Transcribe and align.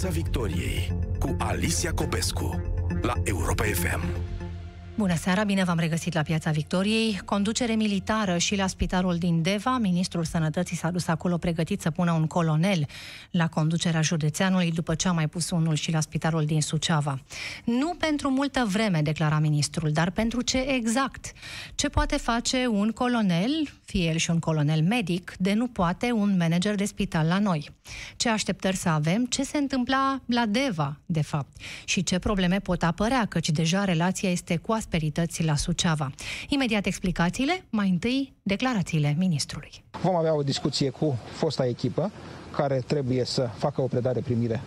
Piața 0.00 0.18
Victoriei 0.18 0.98
cu 1.18 1.36
Alicia 1.38 1.92
Copescu 1.92 2.62
la 3.02 3.14
Europa 3.24 3.64
FM. 3.64 4.29
Bună 4.94 5.16
seara, 5.16 5.44
bine 5.44 5.64
v-am 5.64 5.78
regăsit 5.78 6.14
la 6.14 6.22
Piața 6.22 6.50
Victoriei. 6.50 7.20
Conducere 7.24 7.74
militară 7.74 8.38
și 8.38 8.56
la 8.56 8.66
spitalul 8.66 9.18
din 9.18 9.42
Deva. 9.42 9.78
Ministrul 9.78 10.24
Sănătății 10.24 10.76
s-a 10.76 10.90
dus 10.90 11.08
acolo 11.08 11.36
pregătit 11.36 11.80
să 11.80 11.90
pună 11.90 12.12
un 12.12 12.26
colonel 12.26 12.86
la 13.30 13.48
conducerea 13.48 14.02
județeanului 14.02 14.72
după 14.72 14.94
ce 14.94 15.08
a 15.08 15.12
mai 15.12 15.28
pus 15.28 15.50
unul 15.50 15.74
și 15.74 15.92
la 15.92 16.00
spitalul 16.00 16.44
din 16.44 16.62
Suceava. 16.62 17.20
Nu 17.64 17.94
pentru 17.98 18.30
multă 18.30 18.64
vreme, 18.68 19.02
declara 19.02 19.38
ministrul, 19.38 19.90
dar 19.92 20.10
pentru 20.10 20.42
ce 20.42 20.58
exact? 20.58 21.32
Ce 21.74 21.88
poate 21.88 22.16
face 22.16 22.66
un 22.66 22.90
colonel, 22.90 23.50
fie 23.84 24.08
el 24.08 24.16
și 24.16 24.30
un 24.30 24.38
colonel 24.38 24.82
medic, 24.82 25.34
de 25.38 25.52
nu 25.52 25.66
poate 25.66 26.12
un 26.12 26.36
manager 26.38 26.74
de 26.74 26.84
spital 26.84 27.26
la 27.26 27.38
noi? 27.38 27.70
Ce 28.16 28.28
așteptări 28.28 28.76
să 28.76 28.88
avem? 28.88 29.24
Ce 29.24 29.42
se 29.42 29.58
întâmpla 29.58 30.20
la 30.26 30.46
Deva, 30.46 30.96
de 31.06 31.22
fapt? 31.22 31.56
Și 31.84 32.02
ce 32.02 32.18
probleme 32.18 32.58
pot 32.58 32.82
apărea, 32.82 33.26
căci 33.26 33.50
deja 33.50 33.84
relația 33.84 34.30
este 34.30 34.56
cu 34.56 34.72
asperități 34.90 35.44
la 35.44 35.56
Suceava. 35.56 36.10
Imediat 36.48 36.86
explicațiile, 36.86 37.64
mai 37.70 37.88
întâi 37.88 38.32
declarațiile 38.42 39.14
ministrului. 39.18 39.70
Vom 40.02 40.14
avea 40.14 40.34
o 40.34 40.42
discuție 40.42 40.90
cu 40.90 41.18
fosta 41.32 41.66
echipă 41.66 42.10
care 42.56 42.82
trebuie 42.86 43.24
să 43.24 43.48
facă 43.56 43.80
o 43.80 43.86
predare 43.86 44.20
primire 44.20 44.60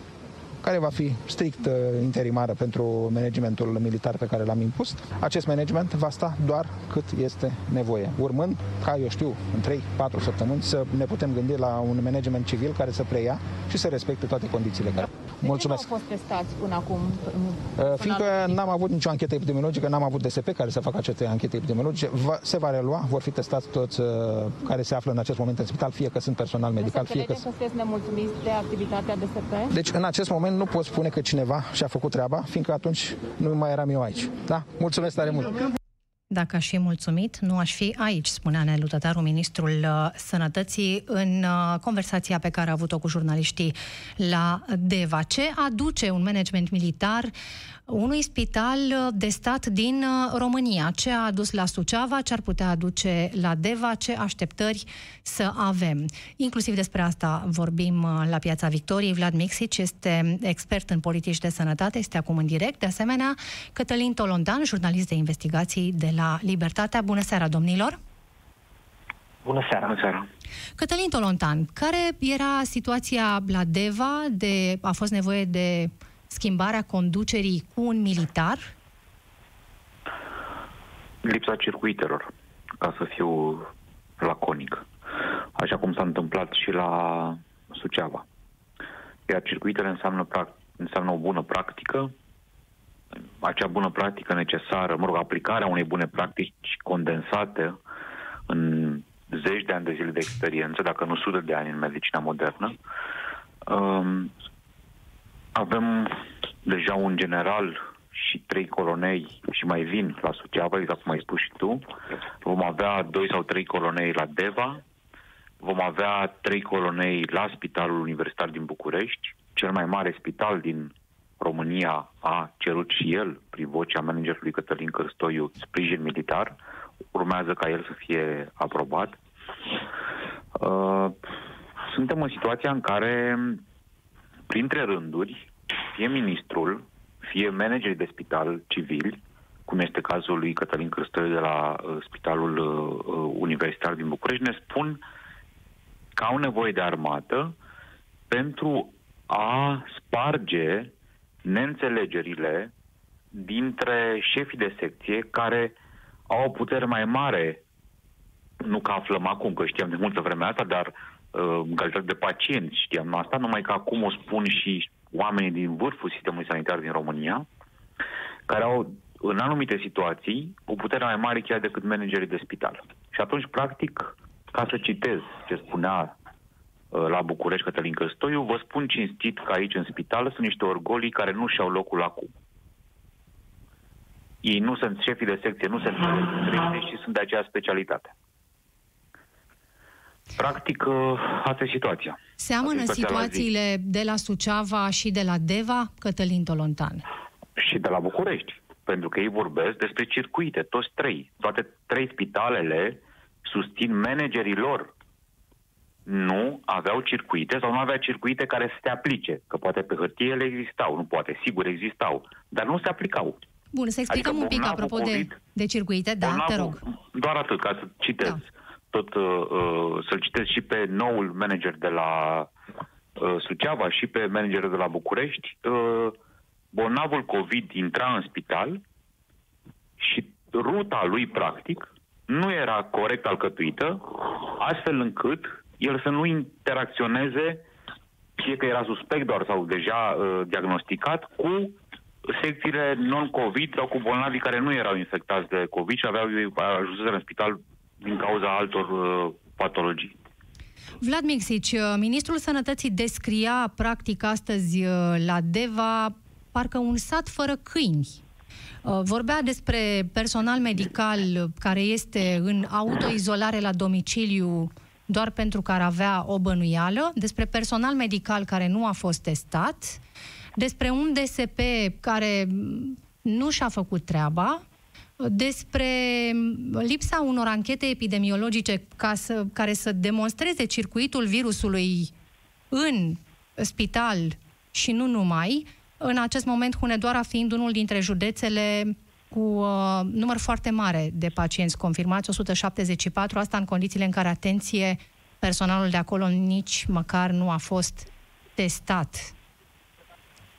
care 0.60 0.78
va 0.78 0.88
fi 0.88 1.12
strict 1.26 1.66
uh, 1.66 1.72
interimară 2.02 2.52
pentru 2.52 3.10
managementul 3.12 3.78
militar 3.82 4.16
pe 4.16 4.26
care 4.26 4.44
l-am 4.44 4.60
impus. 4.60 4.94
Acest 5.20 5.46
management 5.46 5.92
va 5.92 6.10
sta 6.10 6.36
doar 6.46 6.68
cât 6.92 7.04
este 7.22 7.52
nevoie, 7.72 8.10
urmând 8.18 8.56
ca, 8.84 8.96
eu 8.96 9.08
știu, 9.08 9.34
în 9.54 9.80
3-4 10.18 10.22
săptămâni 10.22 10.62
să 10.62 10.84
ne 10.96 11.04
putem 11.04 11.32
gândi 11.34 11.56
la 11.56 11.84
un 11.88 12.00
management 12.02 12.46
civil 12.46 12.74
care 12.78 12.90
să 12.90 13.04
preia 13.08 13.40
și 13.68 13.76
să 13.76 13.88
respecte 13.88 14.26
toate 14.26 14.50
condițiile 14.50 14.90
care. 14.90 15.08
Mulțumesc. 15.46 15.88
De 15.88 15.88
au 15.90 15.98
fost 15.98 16.08
testați 16.08 16.54
până 16.60 16.74
acum? 16.74 16.98
Până 17.76 17.88
uh, 17.90 17.98
Fiindcă 17.98 18.24
n-am 18.46 18.68
avut 18.68 18.90
nicio 18.90 19.08
anchetă 19.08 19.34
epidemiologică, 19.34 19.88
n-am 19.88 20.02
avut 20.02 20.22
DSP 20.22 20.52
care 20.52 20.70
să 20.70 20.80
facă 20.80 20.96
aceste 20.96 21.26
anchete 21.26 21.56
epidemiologice, 21.56 22.10
va, 22.12 22.38
se 22.42 22.58
va 22.58 22.70
relua, 22.70 23.04
vor 23.08 23.22
fi 23.22 23.30
testați 23.30 23.68
toți 23.68 24.00
uh, 24.00 24.06
care 24.64 24.82
se 24.82 24.94
află 24.94 25.12
în 25.12 25.18
acest 25.18 25.38
moment 25.38 25.58
în 25.58 25.66
spital, 25.66 25.90
fie 25.90 26.08
că 26.08 26.20
sunt 26.20 26.36
personal 26.36 26.72
medical, 26.72 27.04
fie 27.04 27.24
că... 27.24 27.32
că 27.32 27.38
sunteți 27.38 27.76
nemulțumiți 27.76 28.32
de 28.44 28.50
activitatea 28.50 29.16
DSP? 29.16 29.72
Deci, 29.72 29.92
în 29.92 30.04
acest 30.04 30.30
moment 30.30 30.56
nu 30.56 30.64
pot 30.64 30.84
spune 30.84 31.08
că 31.08 31.20
cineva 31.20 31.62
și-a 31.72 31.86
făcut 31.86 32.10
treaba, 32.10 32.42
fiindcă 32.46 32.72
atunci 32.72 33.16
nu 33.36 33.54
mai 33.54 33.70
eram 33.70 33.88
eu 33.88 34.02
aici. 34.02 34.30
Da? 34.46 34.62
Mulțumesc 34.78 35.14
tare 35.16 35.30
mult! 35.30 35.82
Dacă 36.26 36.56
aș 36.56 36.68
fi 36.68 36.78
mulțumit, 36.78 37.38
nu 37.38 37.58
aș 37.58 37.74
fi 37.74 37.94
aici, 37.98 38.26
spunea 38.26 38.64
Nelu 38.64 38.86
Tătaru, 38.86 39.20
ministrul 39.20 39.80
uh, 39.82 40.10
sănătății, 40.16 41.02
în 41.06 41.42
uh, 41.42 41.78
conversația 41.80 42.38
pe 42.38 42.48
care 42.48 42.70
a 42.70 42.72
avut-o 42.72 42.98
cu 42.98 43.08
jurnaliștii 43.08 43.74
la 44.16 44.64
Deva. 44.78 45.22
Ce 45.22 45.42
aduce 45.66 46.10
un 46.10 46.22
management 46.22 46.70
militar 46.70 47.30
unui 47.84 48.22
spital 48.22 48.78
uh, 48.78 49.08
de 49.12 49.28
stat 49.28 49.66
din 49.66 50.02
uh, 50.02 50.38
România. 50.38 50.90
Ce 50.94 51.10
a 51.10 51.24
adus 51.24 51.52
la 51.52 51.66
Suceava, 51.66 52.20
ce 52.20 52.32
ar 52.32 52.40
putea 52.40 52.68
aduce 52.68 53.30
la 53.40 53.54
Deva, 53.54 53.94
ce 53.94 54.16
așteptări 54.16 54.84
să 55.22 55.52
avem. 55.56 56.04
Inclusiv 56.36 56.74
despre 56.74 57.02
asta 57.02 57.44
vorbim 57.46 58.02
uh, 58.02 58.28
la 58.28 58.38
Piața 58.38 58.68
Victoriei. 58.68 59.12
Vlad 59.12 59.34
Mixic 59.34 59.76
este 59.76 60.38
expert 60.42 60.90
în 60.90 61.00
politici 61.00 61.38
de 61.38 61.48
sănătate, 61.48 61.98
este 61.98 62.18
acum 62.18 62.36
în 62.36 62.46
direct. 62.46 62.78
De 62.78 62.86
asemenea, 62.86 63.34
Cătălin 63.72 64.14
Tolontan, 64.14 64.64
jurnalist 64.64 65.08
de 65.08 65.14
investigații 65.14 65.92
de 65.92 66.12
la 66.16 66.38
Libertatea. 66.40 67.00
Bună 67.00 67.20
seara, 67.20 67.48
domnilor! 67.48 67.98
Bună 69.44 69.66
seara! 69.70 69.86
Bună 69.86 69.98
seara! 70.00 70.26
Cătălin 70.74 71.08
Tolontan, 71.08 71.68
care 71.72 72.16
era 72.18 72.62
situația 72.62 73.42
la 73.46 73.64
Deva? 73.64 74.24
De, 74.30 74.78
a 74.80 74.92
fost 74.92 75.12
nevoie 75.12 75.44
de 75.44 75.90
schimbarea 76.38 76.82
conducerii 76.82 77.64
cu 77.74 77.80
un 77.82 78.00
militar? 78.00 78.58
Lipsa 81.20 81.56
circuitelor, 81.56 82.26
ca 82.78 82.94
să 82.98 83.04
fiu 83.04 83.28
laconic. 84.18 84.86
Așa 85.52 85.78
cum 85.78 85.92
s-a 85.92 86.02
întâmplat 86.02 86.52
și 86.52 86.70
la 86.70 86.90
Suceava. 87.70 88.26
Iar 89.28 89.42
circuitele 89.42 89.88
înseamnă, 89.88 90.26
înseamnă 90.76 91.10
o 91.10 91.16
bună 91.16 91.42
practică, 91.42 92.10
acea 93.38 93.66
bună 93.66 93.90
practică 93.90 94.34
necesară, 94.34 94.96
mă 94.96 95.06
rog, 95.06 95.16
aplicarea 95.16 95.66
unei 95.66 95.84
bune 95.84 96.06
practici 96.06 96.76
condensate 96.82 97.78
în 98.46 98.92
zeci 99.30 99.64
de 99.64 99.72
ani 99.72 99.84
de 99.84 99.92
zile 99.92 100.10
de 100.10 100.18
experiență, 100.22 100.82
dacă 100.82 101.04
nu 101.04 101.16
sute 101.16 101.40
de 101.40 101.54
ani 101.54 101.70
în 101.70 101.78
medicina 101.78 102.20
modernă, 102.20 102.74
um, 103.66 104.30
avem 105.54 106.08
deja 106.62 106.94
un 106.94 107.16
general 107.16 107.94
și 108.10 108.42
trei 108.46 108.68
colonei 108.68 109.40
și 109.50 109.64
mai 109.64 109.82
vin 109.82 110.18
la 110.20 110.32
Suceava, 110.32 110.80
exact 110.80 111.02
cum 111.02 111.12
ai 111.12 111.20
spus 111.20 111.40
și 111.40 111.50
tu. 111.56 111.78
Vom 112.42 112.64
avea 112.64 113.02
doi 113.02 113.28
sau 113.30 113.42
trei 113.42 113.64
colonei 113.64 114.12
la 114.12 114.26
Deva. 114.26 114.80
Vom 115.58 115.80
avea 115.80 116.36
trei 116.40 116.62
colonei 116.62 117.24
la 117.30 117.50
Spitalul 117.54 118.00
Universitar 118.00 118.48
din 118.48 118.64
București. 118.64 119.34
Cel 119.52 119.70
mai 119.72 119.84
mare 119.84 120.14
spital 120.18 120.60
din 120.60 120.92
România 121.38 122.12
a 122.20 122.50
cerut 122.56 122.90
și 122.90 123.14
el, 123.14 123.40
prin 123.50 123.68
vocea 123.70 124.00
managerului 124.00 124.52
Cătălin 124.52 124.90
Cărstoiu, 124.90 125.50
sprijin 125.54 126.02
militar. 126.02 126.56
Urmează 127.10 127.54
ca 127.54 127.70
el 127.70 127.82
să 127.82 127.92
fie 127.96 128.48
aprobat. 128.54 129.18
Uh, 130.60 131.06
suntem 131.94 132.22
în 132.22 132.28
situația 132.28 132.70
în 132.70 132.80
care 132.80 133.36
printre 134.54 134.84
rânduri, 134.84 135.50
fie 135.94 136.08
ministrul, 136.08 136.84
fie 137.18 137.48
managerii 137.48 137.96
de 137.96 138.08
spital 138.10 138.62
civili, 138.66 139.22
cum 139.64 139.78
este 139.78 140.00
cazul 140.00 140.38
lui 140.38 140.52
Cătălin 140.52 140.88
Crăstoiu 140.88 141.32
de 141.32 141.38
la 141.38 141.76
uh, 141.82 141.96
Spitalul 142.06 142.58
uh, 142.58 143.34
Universitar 143.36 143.94
din 143.94 144.08
București, 144.08 144.42
ne 144.42 144.58
spun 144.62 144.98
că 146.14 146.24
au 146.24 146.38
nevoie 146.38 146.72
de 146.72 146.80
armată 146.80 147.54
pentru 148.28 148.92
a 149.26 149.84
sparge 149.96 150.90
neînțelegerile 151.42 152.72
dintre 153.28 154.18
șefii 154.20 154.58
de 154.58 154.76
secție 154.78 155.26
care 155.30 155.72
au 156.26 156.44
o 156.44 156.50
putere 156.50 156.84
mai 156.84 157.04
mare, 157.04 157.62
nu 158.64 158.80
că 158.80 158.90
aflăm 158.90 159.26
acum, 159.26 159.54
că 159.54 159.66
știam 159.66 159.88
de 159.88 159.96
multă 159.96 160.20
vreme 160.20 160.44
asta, 160.44 160.64
dar 160.64 160.86
Uh, 160.86 161.13
în 161.40 161.74
calitate 161.74 162.04
de 162.04 162.14
pacient 162.14 162.72
știam 162.72 163.14
asta, 163.14 163.36
numai 163.36 163.62
că 163.62 163.72
acum 163.72 164.02
o 164.02 164.10
spun 164.10 164.44
și 164.44 164.90
oamenii 165.12 165.50
din 165.50 165.76
vârful 165.76 166.10
sistemului 166.10 166.46
sanitar 166.48 166.78
din 166.78 166.92
România, 166.92 167.46
care 168.46 168.62
au 168.62 168.90
în 169.20 169.38
anumite 169.38 169.78
situații 169.82 170.54
o 170.64 170.74
putere 170.74 171.04
mai 171.04 171.16
mare 171.16 171.40
chiar 171.40 171.60
decât 171.60 171.82
managerii 171.82 172.26
de 172.26 172.40
spital. 172.42 172.84
Și 173.10 173.20
atunci, 173.20 173.46
practic, 173.50 174.14
ca 174.52 174.66
să 174.70 174.78
citez 174.78 175.18
ce 175.46 175.56
spunea 175.56 176.18
uh, 176.88 177.06
la 177.08 177.22
București 177.22 177.64
Cătălin 177.64 177.92
Căstoiu, 177.92 178.42
vă 178.42 178.60
spun 178.62 178.86
cinstit 178.86 179.38
că 179.38 179.52
aici 179.52 179.74
în 179.74 179.86
spital 179.90 180.30
sunt 180.30 180.46
niște 180.46 180.64
orgolii 180.64 181.10
care 181.10 181.32
nu 181.32 181.46
și-au 181.46 181.70
locul 181.70 182.02
acum. 182.02 182.28
Ei 184.40 184.58
nu 184.58 184.76
sunt 184.76 184.98
șefii 185.00 185.26
de 185.26 185.38
secție, 185.42 185.68
nu 185.68 185.78
sunt 185.78 185.96
și 186.88 186.96
sunt 187.02 187.14
de 187.14 187.20
aceea 187.20 187.44
specialitate. 187.48 188.16
Practic, 190.36 190.84
uh, 190.86 190.94
asta 191.44 191.64
e 191.64 191.68
situația. 191.72 192.18
Seamănă 192.34 192.84
situațiile 192.84 193.76
de 193.80 194.02
la 194.04 194.16
Suceava 194.16 194.90
și 194.90 195.10
de 195.10 195.22
la 195.22 195.38
Deva, 195.38 195.92
Cătălin 195.98 196.44
Tolontan? 196.44 197.02
Și 197.54 197.78
de 197.78 197.88
la 197.88 197.98
București, 197.98 198.60
pentru 198.84 199.08
că 199.08 199.20
ei 199.20 199.28
vorbesc 199.28 199.76
despre 199.76 200.04
circuite, 200.04 200.62
toți 200.62 200.88
trei. 200.94 201.32
Toate 201.40 201.66
trei 201.86 202.08
spitalele 202.12 203.00
susțin 203.42 204.00
managerii 204.00 204.54
lor. 204.54 204.96
Nu 206.02 206.60
aveau 206.64 207.00
circuite 207.00 207.58
sau 207.60 207.72
nu 207.72 207.78
aveau 207.78 207.96
circuite 207.96 208.46
care 208.46 208.66
să 208.66 208.78
se 208.82 208.88
aplice, 208.88 209.42
că 209.46 209.56
poate 209.56 209.82
pe 209.82 209.94
hârtie 209.94 210.26
ele 210.26 210.44
existau, 210.44 210.96
nu 210.96 211.04
poate, 211.04 211.40
sigur 211.44 211.66
existau, 211.66 212.28
dar 212.48 212.66
nu 212.66 212.78
se 212.78 212.88
aplicau. 212.88 213.38
Bun, 213.70 213.90
să 213.90 214.00
explicăm 214.00 214.36
adică 214.36 214.44
un 214.44 214.60
pic 214.60 214.70
apropo 214.70 214.96
COVID, 214.96 215.28
de, 215.28 215.36
de 215.52 215.66
circuite, 215.66 216.14
da, 216.14 216.44
te 216.46 216.56
rog. 216.56 216.78
Doar 217.12 217.36
atât, 217.36 217.60
ca 217.60 217.78
să 217.80 217.88
citez. 217.96 218.28
Da 218.28 218.36
tot 218.94 219.14
uh, 219.14 219.24
uh, 219.24 220.04
să-l 220.08 220.20
citesc 220.20 220.50
și 220.50 220.60
pe 220.60 220.84
noul 220.88 221.32
manager 221.32 221.74
de 221.78 221.88
la 221.88 222.10
uh, 222.40 223.36
Suceava 223.38 223.90
și 223.90 224.06
pe 224.06 224.26
managerul 224.26 224.70
de 224.70 224.76
la 224.76 224.86
București. 224.86 225.56
Uh, 225.62 226.08
bolnavul 226.70 227.24
COVID 227.24 227.70
intra 227.72 228.14
în 228.14 228.22
spital 228.28 228.80
și 229.94 230.28
ruta 230.52 231.04
lui, 231.06 231.26
practic, 231.26 231.92
nu 232.26 232.52
era 232.52 232.82
corect 232.82 233.24
alcătuită, 233.26 233.88
astfel 234.58 235.00
încât 235.00 235.64
el 235.76 236.00
să 236.00 236.08
nu 236.08 236.24
interacționeze, 236.24 237.46
fie 238.34 238.56
că 238.56 238.66
era 238.66 238.82
suspect 238.84 239.26
doar 239.26 239.44
sau 239.46 239.64
deja 239.64 240.16
uh, 240.16 240.40
diagnosticat, 240.46 241.30
cu 241.36 241.74
secțiile 242.42 242.94
non-COVID 242.98 243.74
sau 243.74 243.86
cu 243.86 243.98
bolnavi 243.98 244.38
care 244.38 244.58
nu 244.58 244.72
erau 244.72 244.94
infectați 244.96 245.48
de 245.48 245.66
COVID 245.70 245.98
și 245.98 246.06
aveau 246.06 246.26
ajuns 246.56 246.98
în 246.98 247.20
spital 247.20 247.60
din 248.04 248.16
cauza 248.16 248.56
altor 248.56 248.88
uh, 248.90 249.32
patologii. 249.56 250.16
Vlad 250.98 251.24
Mixici, 251.24 251.72
uh, 251.72 251.94
ministrul 251.96 252.38
sănătății 252.38 252.90
descria 252.90 253.72
practic 253.76 254.22
astăzi 254.22 254.84
uh, 254.84 254.90
la 255.26 255.38
Deva 255.40 256.14
parcă 256.50 256.78
un 256.78 256.96
sat 256.96 257.28
fără 257.28 257.56
câini. 257.62 258.08
Uh, 258.82 259.00
vorbea 259.02 259.42
despre 259.42 260.08
personal 260.12 260.60
medical 260.60 261.20
care 261.58 261.80
este 261.80 262.40
în 262.42 262.66
autoizolare 262.70 263.60
la 263.60 263.72
domiciliu 263.72 264.70
doar 265.04 265.30
pentru 265.30 265.62
că 265.62 265.72
ar 265.72 265.80
avea 265.80 266.24
o 266.26 266.38
bănuială, 266.38 267.12
despre 267.14 267.44
personal 267.44 267.94
medical 267.94 268.44
care 268.44 268.68
nu 268.68 268.86
a 268.86 268.92
fost 268.92 269.22
testat, 269.22 270.00
despre 270.54 270.90
un 270.90 271.12
DSP 271.12 271.60
care 272.00 272.46
nu 273.20 273.50
și-a 273.50 273.68
făcut 273.68 274.04
treaba, 274.04 274.62
despre 275.16 275.86
lipsa 276.72 277.20
unor 277.26 277.46
anchete 277.46 277.86
epidemiologice 277.86 278.82
ca 278.96 279.14
să, 279.14 279.46
care 279.52 279.72
să 279.72 279.92
demonstreze 279.92 280.64
circuitul 280.64 281.26
virusului 281.26 282.08
în 282.68 283.14
spital 283.54 284.36
și 284.70 284.92
nu 284.92 285.06
numai, 285.06 285.66
în 285.96 286.18
acest 286.18 286.44
moment 286.44 286.76
Hunedoara 286.76 287.22
fiind 287.22 287.52
unul 287.52 287.72
dintre 287.72 288.00
județele 288.00 288.96
cu 289.28 289.40
uh, 289.40 290.00
număr 290.12 290.36
foarte 290.38 290.70
mare 290.70 291.10
de 291.12 291.28
pacienți 291.28 291.76
confirmați, 291.76 292.30
174, 292.30 293.38
asta 293.38 293.56
în 293.56 293.64
condițiile 293.64 294.04
în 294.04 294.10
care, 294.10 294.28
atenție, 294.28 294.98
personalul 295.38 295.90
de 295.90 295.96
acolo 295.96 296.28
nici 296.28 296.84
măcar 296.88 297.30
nu 297.30 297.50
a 297.50 297.56
fost 297.56 298.06
testat. 298.54 299.34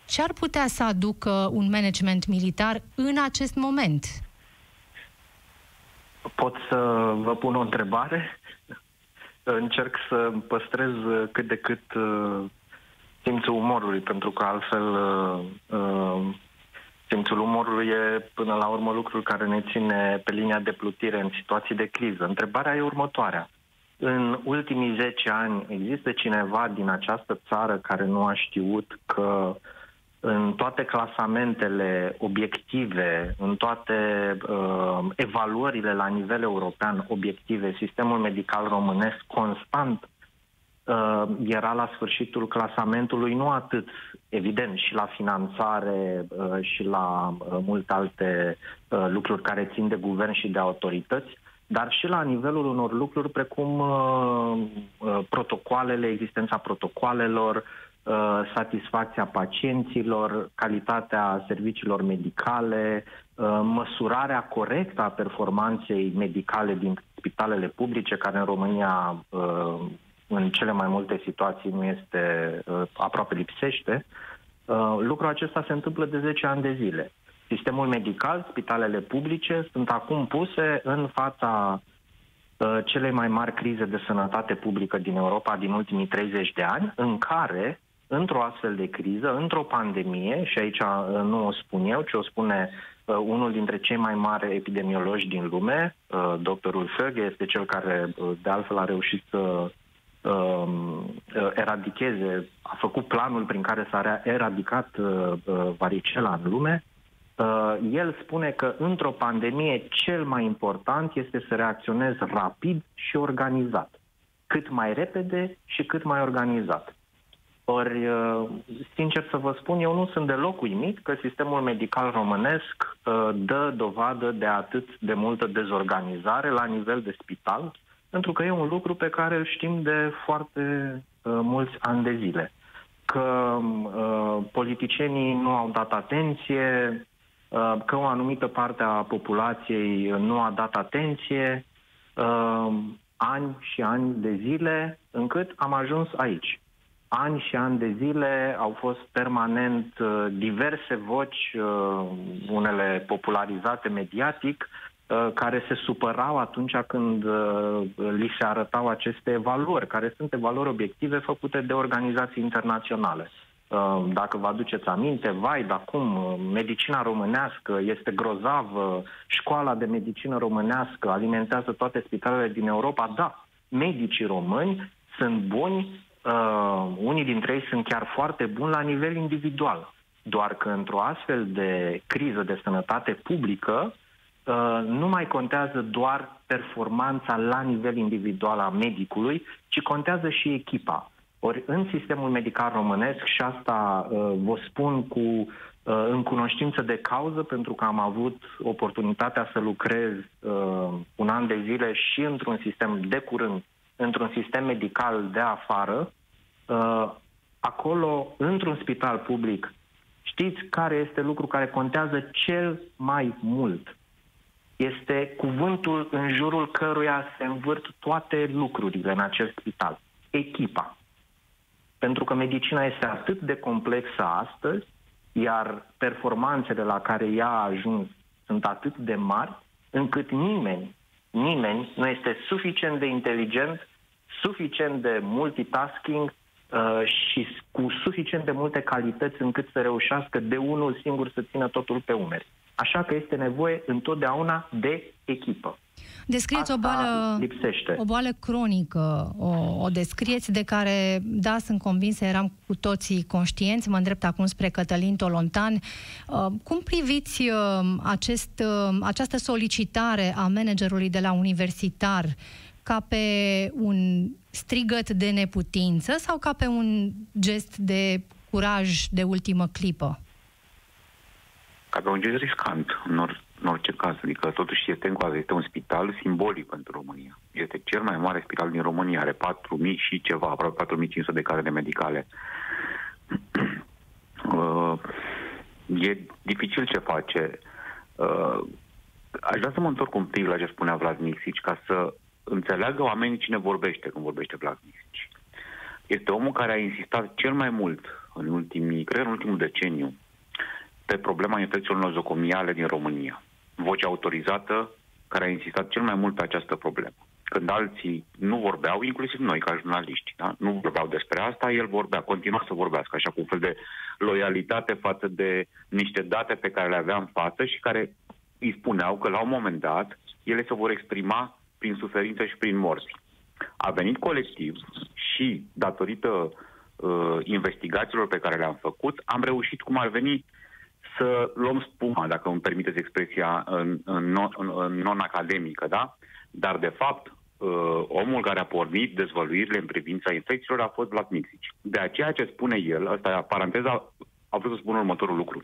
Ce 0.08 0.22
ar 0.22 0.34
putea 0.34 0.68
să 0.68 0.84
aducă 0.84 1.50
un 1.54 1.70
management 1.70 2.26
militar 2.26 2.82
în 2.96 3.16
acest 3.26 3.56
moment? 3.56 4.25
Pot 6.36 6.56
să 6.70 6.76
vă 7.18 7.36
pun 7.36 7.56
o 7.56 7.60
întrebare? 7.60 8.40
Încerc 9.44 9.96
să 10.10 10.32
păstrez 10.48 10.94
cât 11.32 11.48
de 11.48 11.56
cât 11.56 11.94
uh, 11.94 12.46
simțul 13.24 13.54
umorului, 13.54 14.00
pentru 14.00 14.32
că 14.32 14.44
altfel 14.44 14.88
uh, 14.92 15.40
uh, 15.80 16.36
simțul 17.08 17.40
umorului 17.40 17.88
e 17.88 18.30
până 18.34 18.54
la 18.54 18.68
urmă 18.68 18.92
lucrul 18.92 19.24
care 19.24 19.46
ne 19.46 19.62
ține 19.72 20.22
pe 20.24 20.32
linia 20.34 20.60
de 20.60 20.72
plutire 20.72 21.22
în 21.22 21.30
situații 21.40 21.76
de 21.76 21.86
criză. 21.86 22.24
Întrebarea 22.24 22.76
e 22.76 22.82
următoarea. 22.82 23.50
În 23.98 24.40
ultimii 24.44 24.96
10 25.00 25.30
ani 25.30 25.66
există 25.70 26.12
cineva 26.12 26.68
din 26.74 26.90
această 26.90 27.40
țară 27.48 27.78
care 27.78 28.06
nu 28.06 28.26
a 28.26 28.34
știut 28.34 29.00
că 29.06 29.56
în 30.28 30.54
toate 30.54 30.84
clasamentele 30.84 32.16
obiective, 32.18 33.36
în 33.38 33.56
toate 33.56 33.94
uh, 34.50 35.00
evaluările 35.16 35.94
la 35.94 36.08
nivel 36.08 36.42
european 36.42 37.06
obiective, 37.08 37.76
sistemul 37.78 38.18
medical 38.18 38.68
românesc 38.68 39.18
constant 39.28 40.10
uh, 40.84 41.24
era 41.48 41.74
la 41.74 41.90
sfârșitul 41.96 42.48
clasamentului, 42.48 43.34
nu 43.34 43.50
atât, 43.50 43.88
evident, 44.30 44.78
și 44.78 44.94
la 44.94 45.08
finanțare 45.16 46.26
uh, 46.30 46.58
și 46.62 46.84
la 46.84 47.36
uh, 47.40 47.58
multe 47.66 47.94
alte 47.94 48.58
uh, 48.88 49.06
lucruri 49.10 49.42
care 49.42 49.72
țin 49.74 49.88
de 49.88 49.96
guvern 49.96 50.34
și 50.34 50.48
de 50.48 50.60
autorități, 50.60 51.38
dar 51.68 51.92
și 51.92 52.08
la 52.08 52.22
nivelul 52.22 52.66
unor 52.66 52.94
lucruri 52.94 53.30
precum 53.30 53.80
uh, 53.80 54.68
uh, 54.98 55.20
protocoalele, 55.30 56.08
existența 56.08 56.58
protocoalelor, 56.58 57.56
uh, 57.56 57.64
satisfacția 58.56 59.26
pacienților, 59.26 60.50
calitatea 60.56 61.44
serviciilor 61.48 62.02
medicale, 62.02 63.04
uh, 63.36 63.60
măsurarea 63.64 64.44
corectă 64.44 65.02
a 65.02 65.10
performanței 65.10 66.14
medicale 66.16 66.74
din 66.74 67.00
spitalele 67.18 67.68
publice, 67.68 68.16
care 68.18 68.38
în 68.38 68.46
România 68.46 69.26
uh, 69.30 69.76
în 70.28 70.50
cele 70.50 70.72
mai 70.72 70.88
multe 70.88 71.22
situații 71.24 71.70
nu 71.70 71.84
este, 71.84 72.24
uh, 72.66 72.82
aproape 72.94 73.36
lipsește, 73.36 74.06
uh, 74.66 74.96
lucrul 75.00 75.30
acesta 75.30 75.64
se 75.68 75.74
întâmplă 75.74 76.06
de 76.06 76.20
10 76.20 76.48
ani 76.48 76.62
de 76.62 76.74
zile. 76.74 77.12
Sistemul 77.48 77.88
medical, 77.88 78.46
spitalele 78.50 79.00
publice 79.00 79.68
sunt 79.72 79.90
acum 79.90 80.26
puse 80.26 80.80
în 80.84 81.08
fața 81.08 81.82
uh, 82.58 82.78
cele 82.86 83.12
mai 83.12 83.28
mari 83.28 83.54
crize 83.54 83.86
de 83.86 84.02
sănătate 84.08 84.54
publică 84.56 84.98
din 84.98 85.16
Europa 85.16 85.56
din 85.58 85.72
ultimii 85.72 86.08
30 86.08 86.52
de 86.52 86.64
ani, 86.64 86.94
în 86.96 87.18
care, 87.18 87.80
într-o 88.08 88.44
astfel 88.44 88.76
de 88.76 88.90
criză, 88.90 89.36
într-o 89.36 89.64
pandemie, 89.64 90.44
și 90.46 90.60
aici 90.60 90.80
uh, 90.80 91.22
nu 91.24 91.46
o 91.48 91.52
spun 91.52 91.86
eu, 91.86 92.02
ci 92.02 92.14
o 92.14 92.24
spune 92.24 92.70
uh, 93.06 93.16
unul 93.16 93.52
dintre 93.52 93.78
cei 93.78 93.98
mai 93.98 94.16
mari 94.16 94.56
epidemiologi 94.56 95.28
din 95.28 95.48
lume, 95.48 95.96
uh, 96.08 96.36
doctorul 96.42 96.90
Föge, 96.98 97.22
este 97.22 97.46
cel 97.46 97.66
care, 97.66 98.14
uh, 98.18 98.32
de 98.42 98.50
altfel, 98.50 98.78
a 98.78 98.86
reușit 98.86 99.24
să 99.30 99.38
um, 99.38 101.00
uh, 101.36 101.50
eradicheze, 101.56 102.50
a 102.62 102.76
făcut 102.80 103.08
planul 103.08 103.44
prin 103.44 103.62
care 103.62 103.88
s-a 103.92 104.22
eradicat 104.24 104.98
uh, 104.98 105.32
uh, 105.46 105.72
varicela 105.78 106.40
în 106.44 106.50
lume, 106.52 106.84
Uh, 107.36 107.78
el 107.92 108.16
spune 108.22 108.52
că 108.52 108.76
într-o 108.78 109.12
pandemie 109.12 109.88
cel 109.90 110.24
mai 110.24 110.46
important 110.46 111.16
este 111.16 111.46
să 111.48 111.56
reacționezi 111.56 112.18
rapid 112.20 112.84
și 112.94 113.16
organizat. 113.16 114.00
Cât 114.48 114.70
mai 114.70 114.94
repede 114.94 115.58
și 115.66 115.84
cât 115.84 116.04
mai 116.04 116.22
organizat. 116.22 116.96
Ori, 117.66 118.08
uh, 118.08 118.50
sincer 118.96 119.28
să 119.30 119.38
vă 119.38 119.56
spun, 119.60 119.80
eu 119.80 119.94
nu 119.96 120.06
sunt 120.08 120.28
deloc 120.28 120.62
uimit 120.62 121.00
că 121.00 121.16
sistemul 121.22 121.62
medical 121.62 122.12
românesc 122.12 122.98
uh, 123.06 123.30
dă 123.34 123.74
dovadă 123.76 124.32
de 124.32 124.46
atât 124.46 125.00
de 125.00 125.14
multă 125.14 125.48
dezorganizare 125.48 126.50
la 126.50 126.66
nivel 126.66 127.02
de 127.02 127.16
spital, 127.22 127.72
pentru 128.10 128.32
că 128.32 128.44
e 128.44 128.52
un 128.52 128.68
lucru 128.68 128.96
pe 128.96 129.10
care 129.10 129.36
îl 129.36 129.46
știm 129.46 129.82
de 129.82 130.12
foarte 130.26 131.04
mulți 131.24 131.76
ani 131.80 132.04
de 132.04 132.16
zile. 132.16 132.52
Că 133.06 133.58
politicienii 134.52 135.34
nu 135.34 135.50
au 135.50 135.70
dat 135.70 135.92
atenție, 135.92 137.06
Uh, 137.56 137.76
că 137.86 137.96
o 137.96 138.06
anumită 138.06 138.48
parte 138.48 138.84
a 138.84 139.04
populației 139.04 140.10
nu 140.10 140.40
a 140.40 140.52
dat 140.56 140.76
atenție 140.76 141.66
uh, 142.16 142.74
ani 143.18 143.56
și 143.60 143.82
ani 143.82 144.14
de 144.16 144.36
zile, 144.36 145.00
încât 145.12 145.54
am 145.56 145.74
ajuns 145.74 146.08
aici. 146.18 146.60
Ani 147.08 147.46
și 147.50 147.56
ani 147.56 147.78
de 147.78 147.96
zile 147.98 148.56
au 148.60 148.76
fost 148.80 149.00
permanent 149.12 150.00
uh, 150.00 150.26
diverse 150.32 150.96
voci, 150.96 151.56
unele 152.50 153.04
popularizate 153.08 153.90
mediatic, 153.90 154.70
care 155.34 155.64
se 155.68 155.74
supărau 155.74 156.38
atunci 156.38 156.76
când 156.88 157.24
li 157.96 158.32
se 158.40 158.46
arătau 158.46 158.88
aceste 158.88 159.32
evaluări, 159.32 159.88
care 159.88 160.14
sunt 160.18 160.34
evaluări 160.34 160.70
obiective 160.70 161.18
făcute 161.18 161.62
de 161.62 161.74
organizații 161.74 162.44
internaționale. 162.44 163.32
Uh, 163.68 164.06
dacă 164.14 164.38
vă 164.38 164.48
aduceți 164.48 164.88
aminte, 164.88 165.32
vai, 165.32 165.64
dar 165.64 165.82
cum, 165.86 166.16
uh, 166.16 166.34
medicina 166.54 167.02
românească 167.02 167.80
este 167.84 168.12
grozavă, 168.12 169.04
școala 169.28 169.76
de 169.76 169.86
medicină 169.86 170.38
românească 170.38 171.10
alimentează 171.10 171.72
toate 171.72 172.04
spitalele 172.06 172.48
din 172.48 172.68
Europa. 172.68 173.14
Da, 173.16 173.46
medicii 173.70 174.26
români 174.26 174.92
sunt 175.18 175.42
buni, 175.42 176.05
uh, 176.26 176.88
unii 176.98 177.24
dintre 177.24 177.54
ei 177.54 177.66
sunt 177.70 177.88
chiar 177.88 178.12
foarte 178.16 178.46
buni 178.46 178.72
la 178.72 178.82
nivel 178.82 179.16
individual. 179.16 179.94
Doar 180.22 180.54
că 180.54 180.70
într-o 180.70 181.02
astfel 181.02 181.48
de 181.48 182.02
criză 182.08 182.44
de 182.44 182.60
sănătate 182.64 183.12
publică, 183.12 183.94
uh, 184.44 184.84
nu 184.88 185.08
mai 185.08 185.28
contează 185.28 185.82
doar 185.82 186.42
performanța 186.46 187.36
la 187.38 187.62
nivel 187.62 187.98
individual 187.98 188.60
a 188.60 188.70
medicului, 188.70 189.44
ci 189.68 189.80
contează 189.82 190.30
și 190.30 190.54
echipa 190.54 191.10
ori 191.46 191.64
în 191.66 191.88
sistemul 191.94 192.30
medical 192.30 192.72
românesc, 192.74 193.24
și 193.24 193.42
asta 193.42 194.08
uh, 194.10 194.34
vă 194.44 194.56
spun 194.68 195.08
cu 195.08 195.20
uh, 195.20 195.48
în 196.10 196.24
cunoștință 196.24 196.82
de 196.82 196.98
cauză, 196.98 197.44
pentru 197.44 197.74
că 197.74 197.86
am 197.86 198.00
avut 198.00 198.42
oportunitatea 198.64 199.50
să 199.54 199.60
lucrez 199.60 200.12
uh, 200.40 200.90
un 201.16 201.30
an 201.30 201.48
de 201.48 201.60
zile 201.64 201.94
și 201.94 202.22
într-un 202.22 202.60
sistem 202.64 203.02
de 203.08 203.18
curând, 203.18 203.64
într-un 203.96 204.32
sistem 204.34 204.66
medical 204.66 205.30
de 205.32 205.40
afară, 205.40 206.12
uh, 206.68 207.12
acolo, 207.60 208.36
într-un 208.38 208.78
spital 208.82 209.18
public, 209.18 209.74
știți 210.22 210.62
care 210.70 210.96
este 210.96 211.22
lucru 211.22 211.48
care 211.48 211.68
contează 211.68 212.30
cel 212.32 212.82
mai 212.96 213.38
mult? 213.40 213.98
Este 214.76 215.34
cuvântul 215.38 216.08
în 216.12 216.34
jurul 216.34 216.72
căruia 216.72 217.26
se 217.38 217.46
învârt 217.46 217.86
toate 218.00 218.50
lucrurile 218.54 219.12
în 219.12 219.20
acest 219.20 219.52
spital. 219.58 220.00
Echipa. 220.30 220.98
Pentru 221.98 222.24
că 222.24 222.34
medicina 222.34 222.86
este 222.86 223.06
atât 223.06 223.42
de 223.42 223.56
complexă 223.56 224.24
astăzi, 224.24 224.86
iar 225.32 225.86
performanțele 225.98 226.84
la 226.84 227.00
care 227.00 227.26
ea 227.26 227.48
a 227.48 227.64
ajuns 227.64 228.08
sunt 228.46 228.66
atât 228.66 228.98
de 228.98 229.16
mari, 229.16 229.64
încât 229.90 230.32
nimeni, 230.32 230.95
nimeni 231.36 231.92
nu 231.96 232.08
este 232.08 232.38
suficient 232.48 233.00
de 233.00 233.06
inteligent, 233.06 233.88
suficient 234.42 235.02
de 235.02 235.20
multitasking 235.22 236.34
uh, 236.72 237.02
și 237.06 237.48
cu 237.72 237.88
suficient 238.04 238.46
de 238.46 238.52
multe 238.52 238.82
calități 238.82 239.42
încât 239.42 239.70
să 239.72 239.82
reușească 239.82 240.40
de 240.40 240.58
unul 240.58 241.00
singur 241.02 241.30
să 241.30 241.42
țină 241.52 241.68
totul 241.68 242.02
pe 242.06 242.14
umeri. 242.14 242.48
Așa 242.76 243.04
că 243.04 243.16
este 243.16 243.36
nevoie 243.36 243.84
întotdeauna 243.86 244.70
de 244.80 245.14
echipă. 245.26 245.78
Descrieți 246.28 246.72
o 246.72 246.78
boală, 246.78 247.38
lipsește. 247.40 247.96
o 247.98 248.04
boală 248.04 248.30
cronică, 248.40 249.36
o, 249.38 249.84
o 249.84 249.90
descrieți 249.90 250.52
de 250.52 250.64
care, 250.64 251.20
da, 251.24 251.58
sunt 251.58 251.82
convinsă, 251.82 252.26
eram 252.26 252.52
cu 252.68 252.76
toții 252.76 253.24
conștienți, 253.24 253.90
mă 253.90 253.98
îndrept 253.98 254.24
acum 254.24 254.46
spre 254.46 254.70
Cătălin 254.70 255.16
Tolontan. 255.16 255.74
Uh, 255.74 256.46
cum 256.64 256.80
priviți 256.80 257.42
uh, 257.42 257.96
acest, 258.04 258.64
uh, 258.64 258.98
această 259.02 259.38
solicitare 259.38 260.34
a 260.38 260.48
managerului 260.48 261.10
de 261.10 261.20
la 261.20 261.32
universitar 261.32 262.26
ca 262.84 263.00
pe 263.00 263.18
un 263.74 264.28
strigăt 264.50 265.10
de 265.10 265.30
neputință 265.30 266.16
sau 266.18 266.38
ca 266.38 266.54
pe 266.54 266.68
un 266.68 267.12
gest 267.40 267.78
de 267.78 268.22
curaj 268.50 269.06
de 269.12 269.24
ultimă 269.24 269.68
clipă? 269.68 270.20
Ca 271.96 272.02
pe 272.02 272.10
un 272.10 272.22
gest 272.22 272.44
riscant, 272.44 272.88
în, 273.08 273.18
or- 273.18 273.42
în 273.62 273.68
orice 273.68 273.92
caz. 273.92 274.16
Adică 274.24 274.50
totuși 274.52 274.92
este 274.92 275.08
în 275.08 275.36
este 275.36 275.54
un 275.54 275.62
spital 275.62 276.18
simbolic 276.22 276.66
pentru 276.66 276.92
România. 276.92 277.40
Este 277.52 277.82
cel 277.84 278.02
mai 278.02 278.18
mare 278.18 278.42
spital 278.44 278.72
din 278.72 278.82
România, 278.82 279.20
are 279.20 279.32
4.000 279.32 279.38
și 279.96 280.22
ceva, 280.22 280.48
aproape 280.48 280.86
4.500 280.86 281.34
de 281.34 281.42
cadre 281.42 281.70
medicale. 281.70 282.28
uh, 284.56 285.00
e 285.88 286.18
dificil 286.42 286.86
ce 286.86 287.00
face. 287.00 287.60
Uh, 288.16 288.60
aș 289.42 289.60
vrea 289.60 289.72
să 289.74 289.80
mă 289.80 289.88
întorc 289.88 290.16
un 290.16 290.26
pic 290.26 290.48
la 290.48 290.58
ce 290.58 290.66
spunea 290.66 290.96
Vlad 290.96 291.20
Mixici, 291.20 291.62
ca 291.62 291.82
să 291.86 292.14
înțeleagă 292.44 293.02
oamenii 293.02 293.38
cine 293.38 293.58
vorbește 293.58 294.10
când 294.10 294.24
vorbește 294.24 294.56
Vlad 294.56 294.78
Mixici. 294.86 295.30
Este 296.08 296.32
omul 296.32 296.52
care 296.52 296.72
a 296.72 296.78
insistat 296.78 297.34
cel 297.36 297.54
mai 297.54 297.70
mult 297.70 298.06
în 298.34 298.48
ultimii, 298.48 299.04
cred 299.04 299.26
în 299.26 299.32
ultimul 299.32 299.58
deceniu, 299.58 300.14
pe 301.06 301.18
problema 301.18 301.60
infecțiilor 301.60 302.04
nozocomiale 302.04 302.74
din 302.74 302.88
România. 302.88 303.42
Vocea 303.76 304.08
autorizată 304.08 304.90
care 305.28 305.46
a 305.46 305.50
insistat 305.50 305.88
cel 305.88 306.02
mai 306.02 306.16
mult 306.16 306.36
pe 306.36 306.44
această 306.44 306.76
problemă. 306.76 307.16
Când 307.44 307.70
alții 307.70 308.26
nu 308.40 308.58
vorbeau, 308.58 309.02
inclusiv 309.02 309.40
noi 309.40 309.60
ca 309.60 309.76
jurnaliști, 309.76 310.34
da? 310.38 310.56
nu 310.60 310.72
vorbeau 310.72 311.08
despre 311.08 311.42
asta, 311.42 311.72
el 311.72 311.88
vorbea, 311.88 312.22
continua 312.22 312.64
să 312.68 312.74
vorbească, 312.74 313.16
așa 313.16 313.30
cu 313.30 313.40
un 313.40 313.46
fel 313.46 313.60
de 313.60 313.76
loialitate 314.18 314.94
față 314.94 315.28
de 315.28 315.68
niște 315.90 316.22
date 316.22 316.54
pe 316.54 316.70
care 316.70 316.90
le 316.90 316.96
avea 316.96 317.18
în 317.18 317.26
față 317.26 317.66
și 317.66 317.80
care 317.80 318.16
îi 318.60 318.76
spuneau 318.78 319.18
că 319.18 319.30
la 319.30 319.42
un 319.42 319.50
moment 319.50 319.80
dat 319.80 320.20
ele 320.44 320.66
se 320.68 320.74
vor 320.74 320.90
exprima 320.90 321.60
prin 321.78 321.96
suferință 321.96 322.46
și 322.46 322.58
prin 322.58 322.78
morți. 322.78 323.16
A 323.78 323.92
venit 323.92 324.18
colectiv 324.18 324.76
și, 325.14 325.64
datorită 325.74 326.30
uh, 326.96 327.38
investigațiilor 327.44 328.28
pe 328.28 328.40
care 328.40 328.58
le-am 328.58 328.78
făcut, 328.82 329.22
am 329.26 329.44
reușit, 329.44 329.82
cum 329.82 329.98
ar 329.98 330.08
veni, 330.08 330.46
să 331.18 331.52
luăm 331.56 331.88
spuma, 331.94 332.28
dacă 332.28 332.50
îmi 332.50 332.60
permiteți 332.60 332.98
expresia 332.98 333.64
în, 333.66 334.00
în, 334.06 334.32
non, 334.32 334.50
în 334.58 334.98
non-academică, 334.98 335.88
da? 335.88 336.18
Dar, 336.52 336.78
de 336.78 336.94
fapt, 336.98 337.34
uh, 337.58 338.04
omul 338.08 338.42
care 338.42 338.60
a 338.60 338.66
pornit 338.66 339.16
dezvăluirile 339.16 339.80
în 339.80 339.86
privința 339.86 340.34
infecțiilor 340.34 340.82
a 340.82 340.88
fost 340.88 341.10
Vlad 341.10 341.28
Mixici. 341.30 341.74
De 341.82 342.00
aceea 342.00 342.32
ce 342.32 342.50
spune 342.54 342.78
el, 342.78 343.08
asta 343.08 343.30
e 343.30 343.46
paranteza, 343.48 344.14
a 344.50 344.58
vrut 344.58 344.74
să 344.74 344.80
spun 344.82 344.96
următorul 344.96 345.36
lucru. 345.36 345.60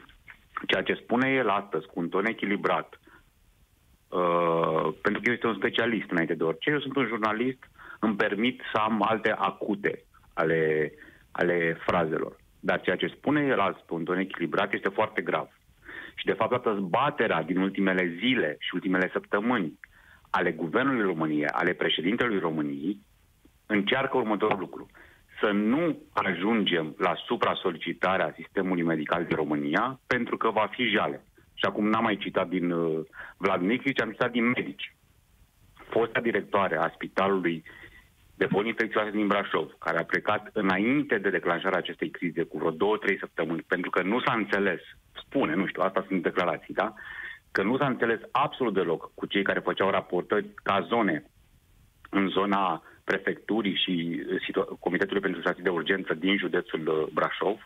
Ceea 0.68 0.84
ce 0.84 0.94
spune 0.94 1.30
el 1.30 1.50
astăzi, 1.50 1.86
cu 1.86 2.00
un 2.00 2.10
ton 2.10 2.26
echilibrat, 2.26 3.00
uh, 4.10 4.94
pentru 5.02 5.22
că 5.22 5.28
eu 5.28 5.34
este 5.34 5.48
un 5.48 5.56
specialist 5.56 6.12
înainte 6.12 6.34
de 6.34 6.44
orice, 6.44 6.70
eu 6.70 6.80
sunt 6.80 6.96
un 6.96 7.06
jurnalist, 7.08 7.70
îmi 8.00 8.16
permit 8.16 8.62
să 8.74 8.80
am 8.80 9.06
alte 9.08 9.32
acute 9.38 10.04
ale, 10.34 10.94
ale 11.32 11.78
frazelor. 11.86 12.41
Dar 12.64 12.82
ceea 12.82 12.96
ce 12.96 13.08
spune 13.08 13.42
el 13.42 13.60
azi 13.60 13.84
pe 13.86 13.94
un 13.94 14.04
ton 14.04 14.18
echilibrat 14.18 14.74
este 14.74 14.90
foarte 14.90 15.22
grav. 15.22 15.48
Și 16.16 16.26
de 16.26 16.34
fapt 16.34 16.50
toată 16.50 16.80
zbaterea 16.80 17.44
din 17.44 17.58
ultimele 17.58 18.16
zile 18.20 18.56
și 18.60 18.70
ultimele 18.74 19.10
săptămâni 19.14 19.80
ale 20.30 20.52
Guvernului 20.52 21.02
României, 21.02 21.46
ale 21.46 21.74
președintelui 21.74 22.40
României, 22.40 23.00
încearcă 23.66 24.18
următorul 24.18 24.60
lucru. 24.60 24.90
Să 25.40 25.52
nu 25.52 25.98
ajungem 26.14 26.96
la 26.98 27.14
supra-solicitarea 27.26 28.34
sistemului 28.36 28.84
medical 28.84 29.26
din 29.26 29.36
România, 29.36 30.00
pentru 30.08 30.38
că 30.38 30.50
va 30.50 30.70
fi 30.72 30.84
jale. 30.84 31.24
Și 31.54 31.66
acum 31.66 31.90
n-am 31.90 32.04
mai 32.04 32.18
citat 32.18 32.48
din 32.48 32.72
uh, 32.72 33.00
Vlad 33.38 33.62
Nicrici, 33.62 34.02
am 34.02 34.12
citat 34.12 34.32
din 34.32 34.46
medici. 34.46 34.96
Fosta 35.90 36.20
directoare 36.20 36.78
a 36.78 36.92
spitalului 36.94 37.64
de 38.42 38.48
boli 38.48 38.68
infecțioase 38.68 39.12
din 39.12 39.28
Brașov, 39.28 39.68
care 39.80 39.98
a 40.00 40.04
plecat 40.04 40.50
înainte 40.54 41.18
de 41.18 41.30
declanșarea 41.30 41.78
acestei 41.78 42.10
crize 42.10 42.44
cu 42.44 42.58
vreo 42.58 42.72
două, 42.72 42.98
trei 42.98 43.18
săptămâni, 43.20 43.66
pentru 43.68 43.90
că 43.90 44.02
nu 44.02 44.22
s-a 44.22 44.34
înțeles, 44.34 44.82
spune, 45.26 45.54
nu 45.56 45.68
știu, 45.68 45.82
asta 45.82 46.06
sunt 46.08 46.22
declarații, 46.24 46.74
da? 46.74 46.94
Că 47.52 47.64
nu 47.64 47.78
s-a 47.78 47.88
înțeles 47.88 48.20
absolut 48.32 48.74
deloc 48.74 49.12
cu 49.14 49.26
cei 49.26 49.44
care 49.44 49.60
făceau 49.60 49.90
raportări 49.90 50.48
ca 50.64 50.86
zone 50.88 51.24
în 52.10 52.28
zona 52.28 52.84
prefecturii 53.04 53.76
și 53.76 54.24
Comitetului 54.80 55.22
pentru 55.22 55.40
Situații 55.40 55.64
de 55.64 55.70
Urgență 55.70 56.14
din 56.14 56.38
județul 56.38 56.88
uh, 56.88 57.08
Brașov, 57.14 57.58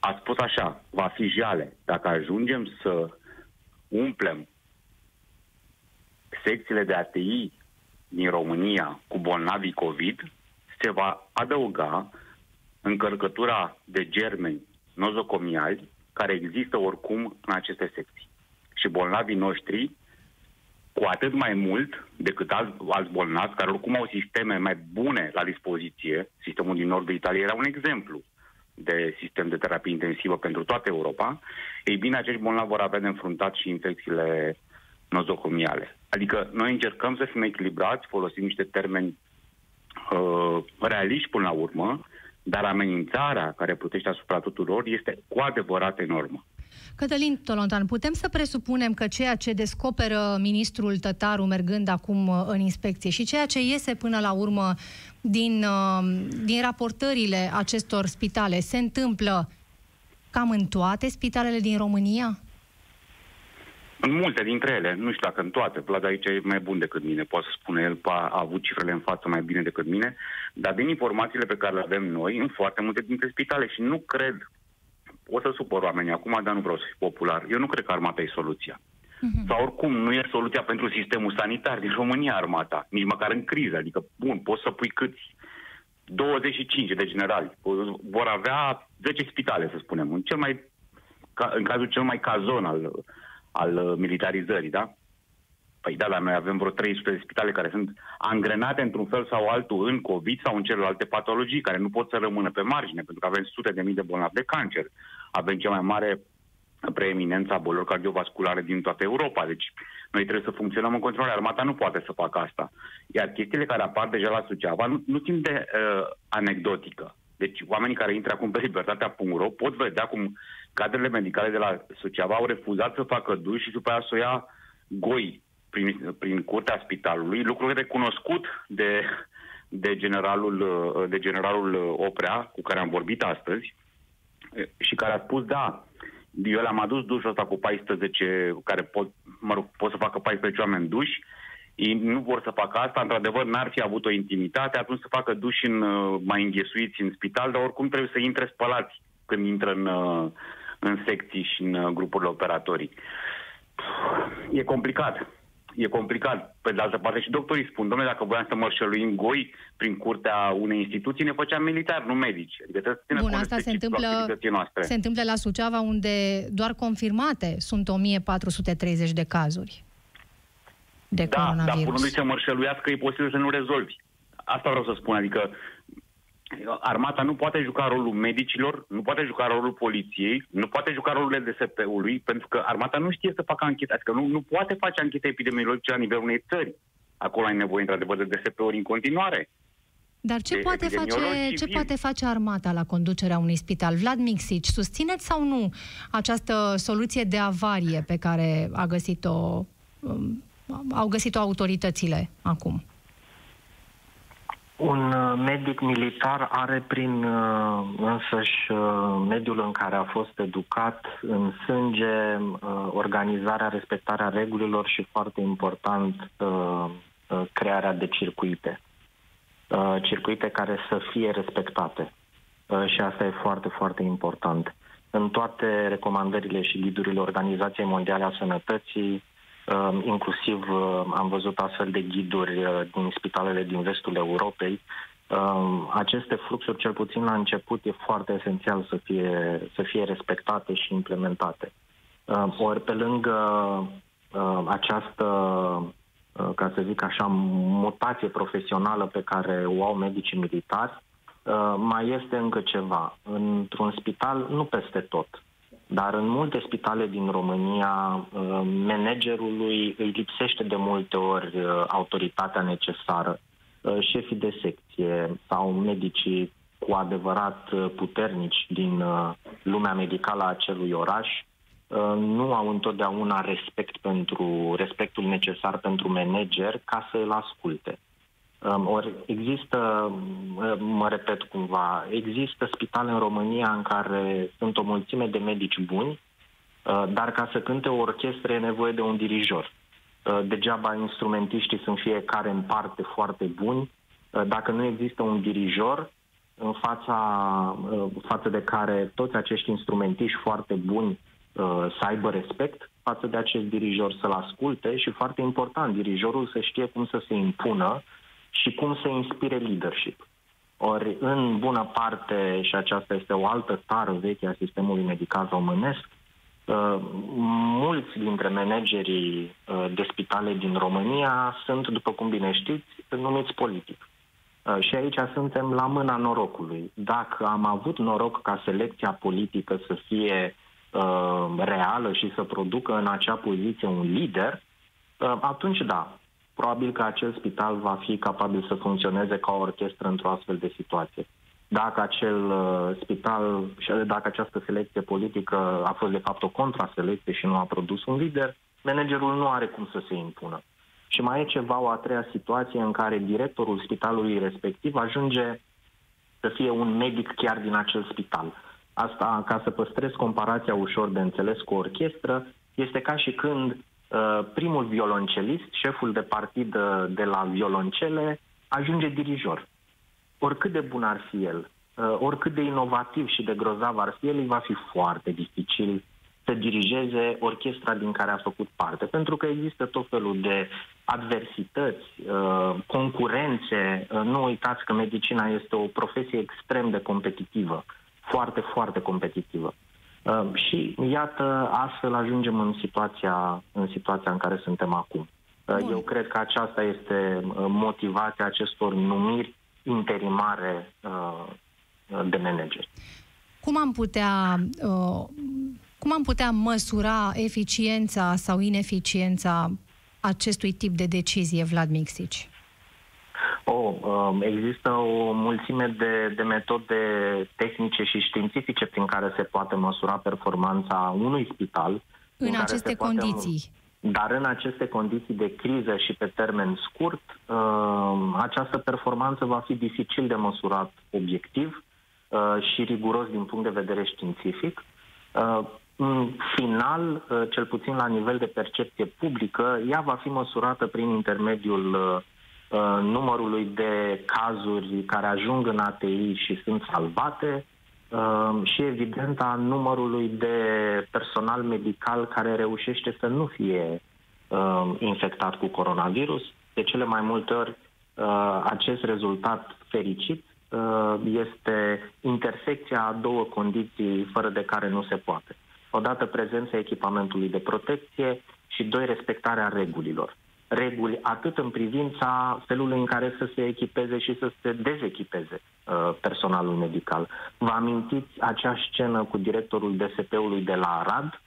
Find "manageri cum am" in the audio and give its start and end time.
402.36-403.92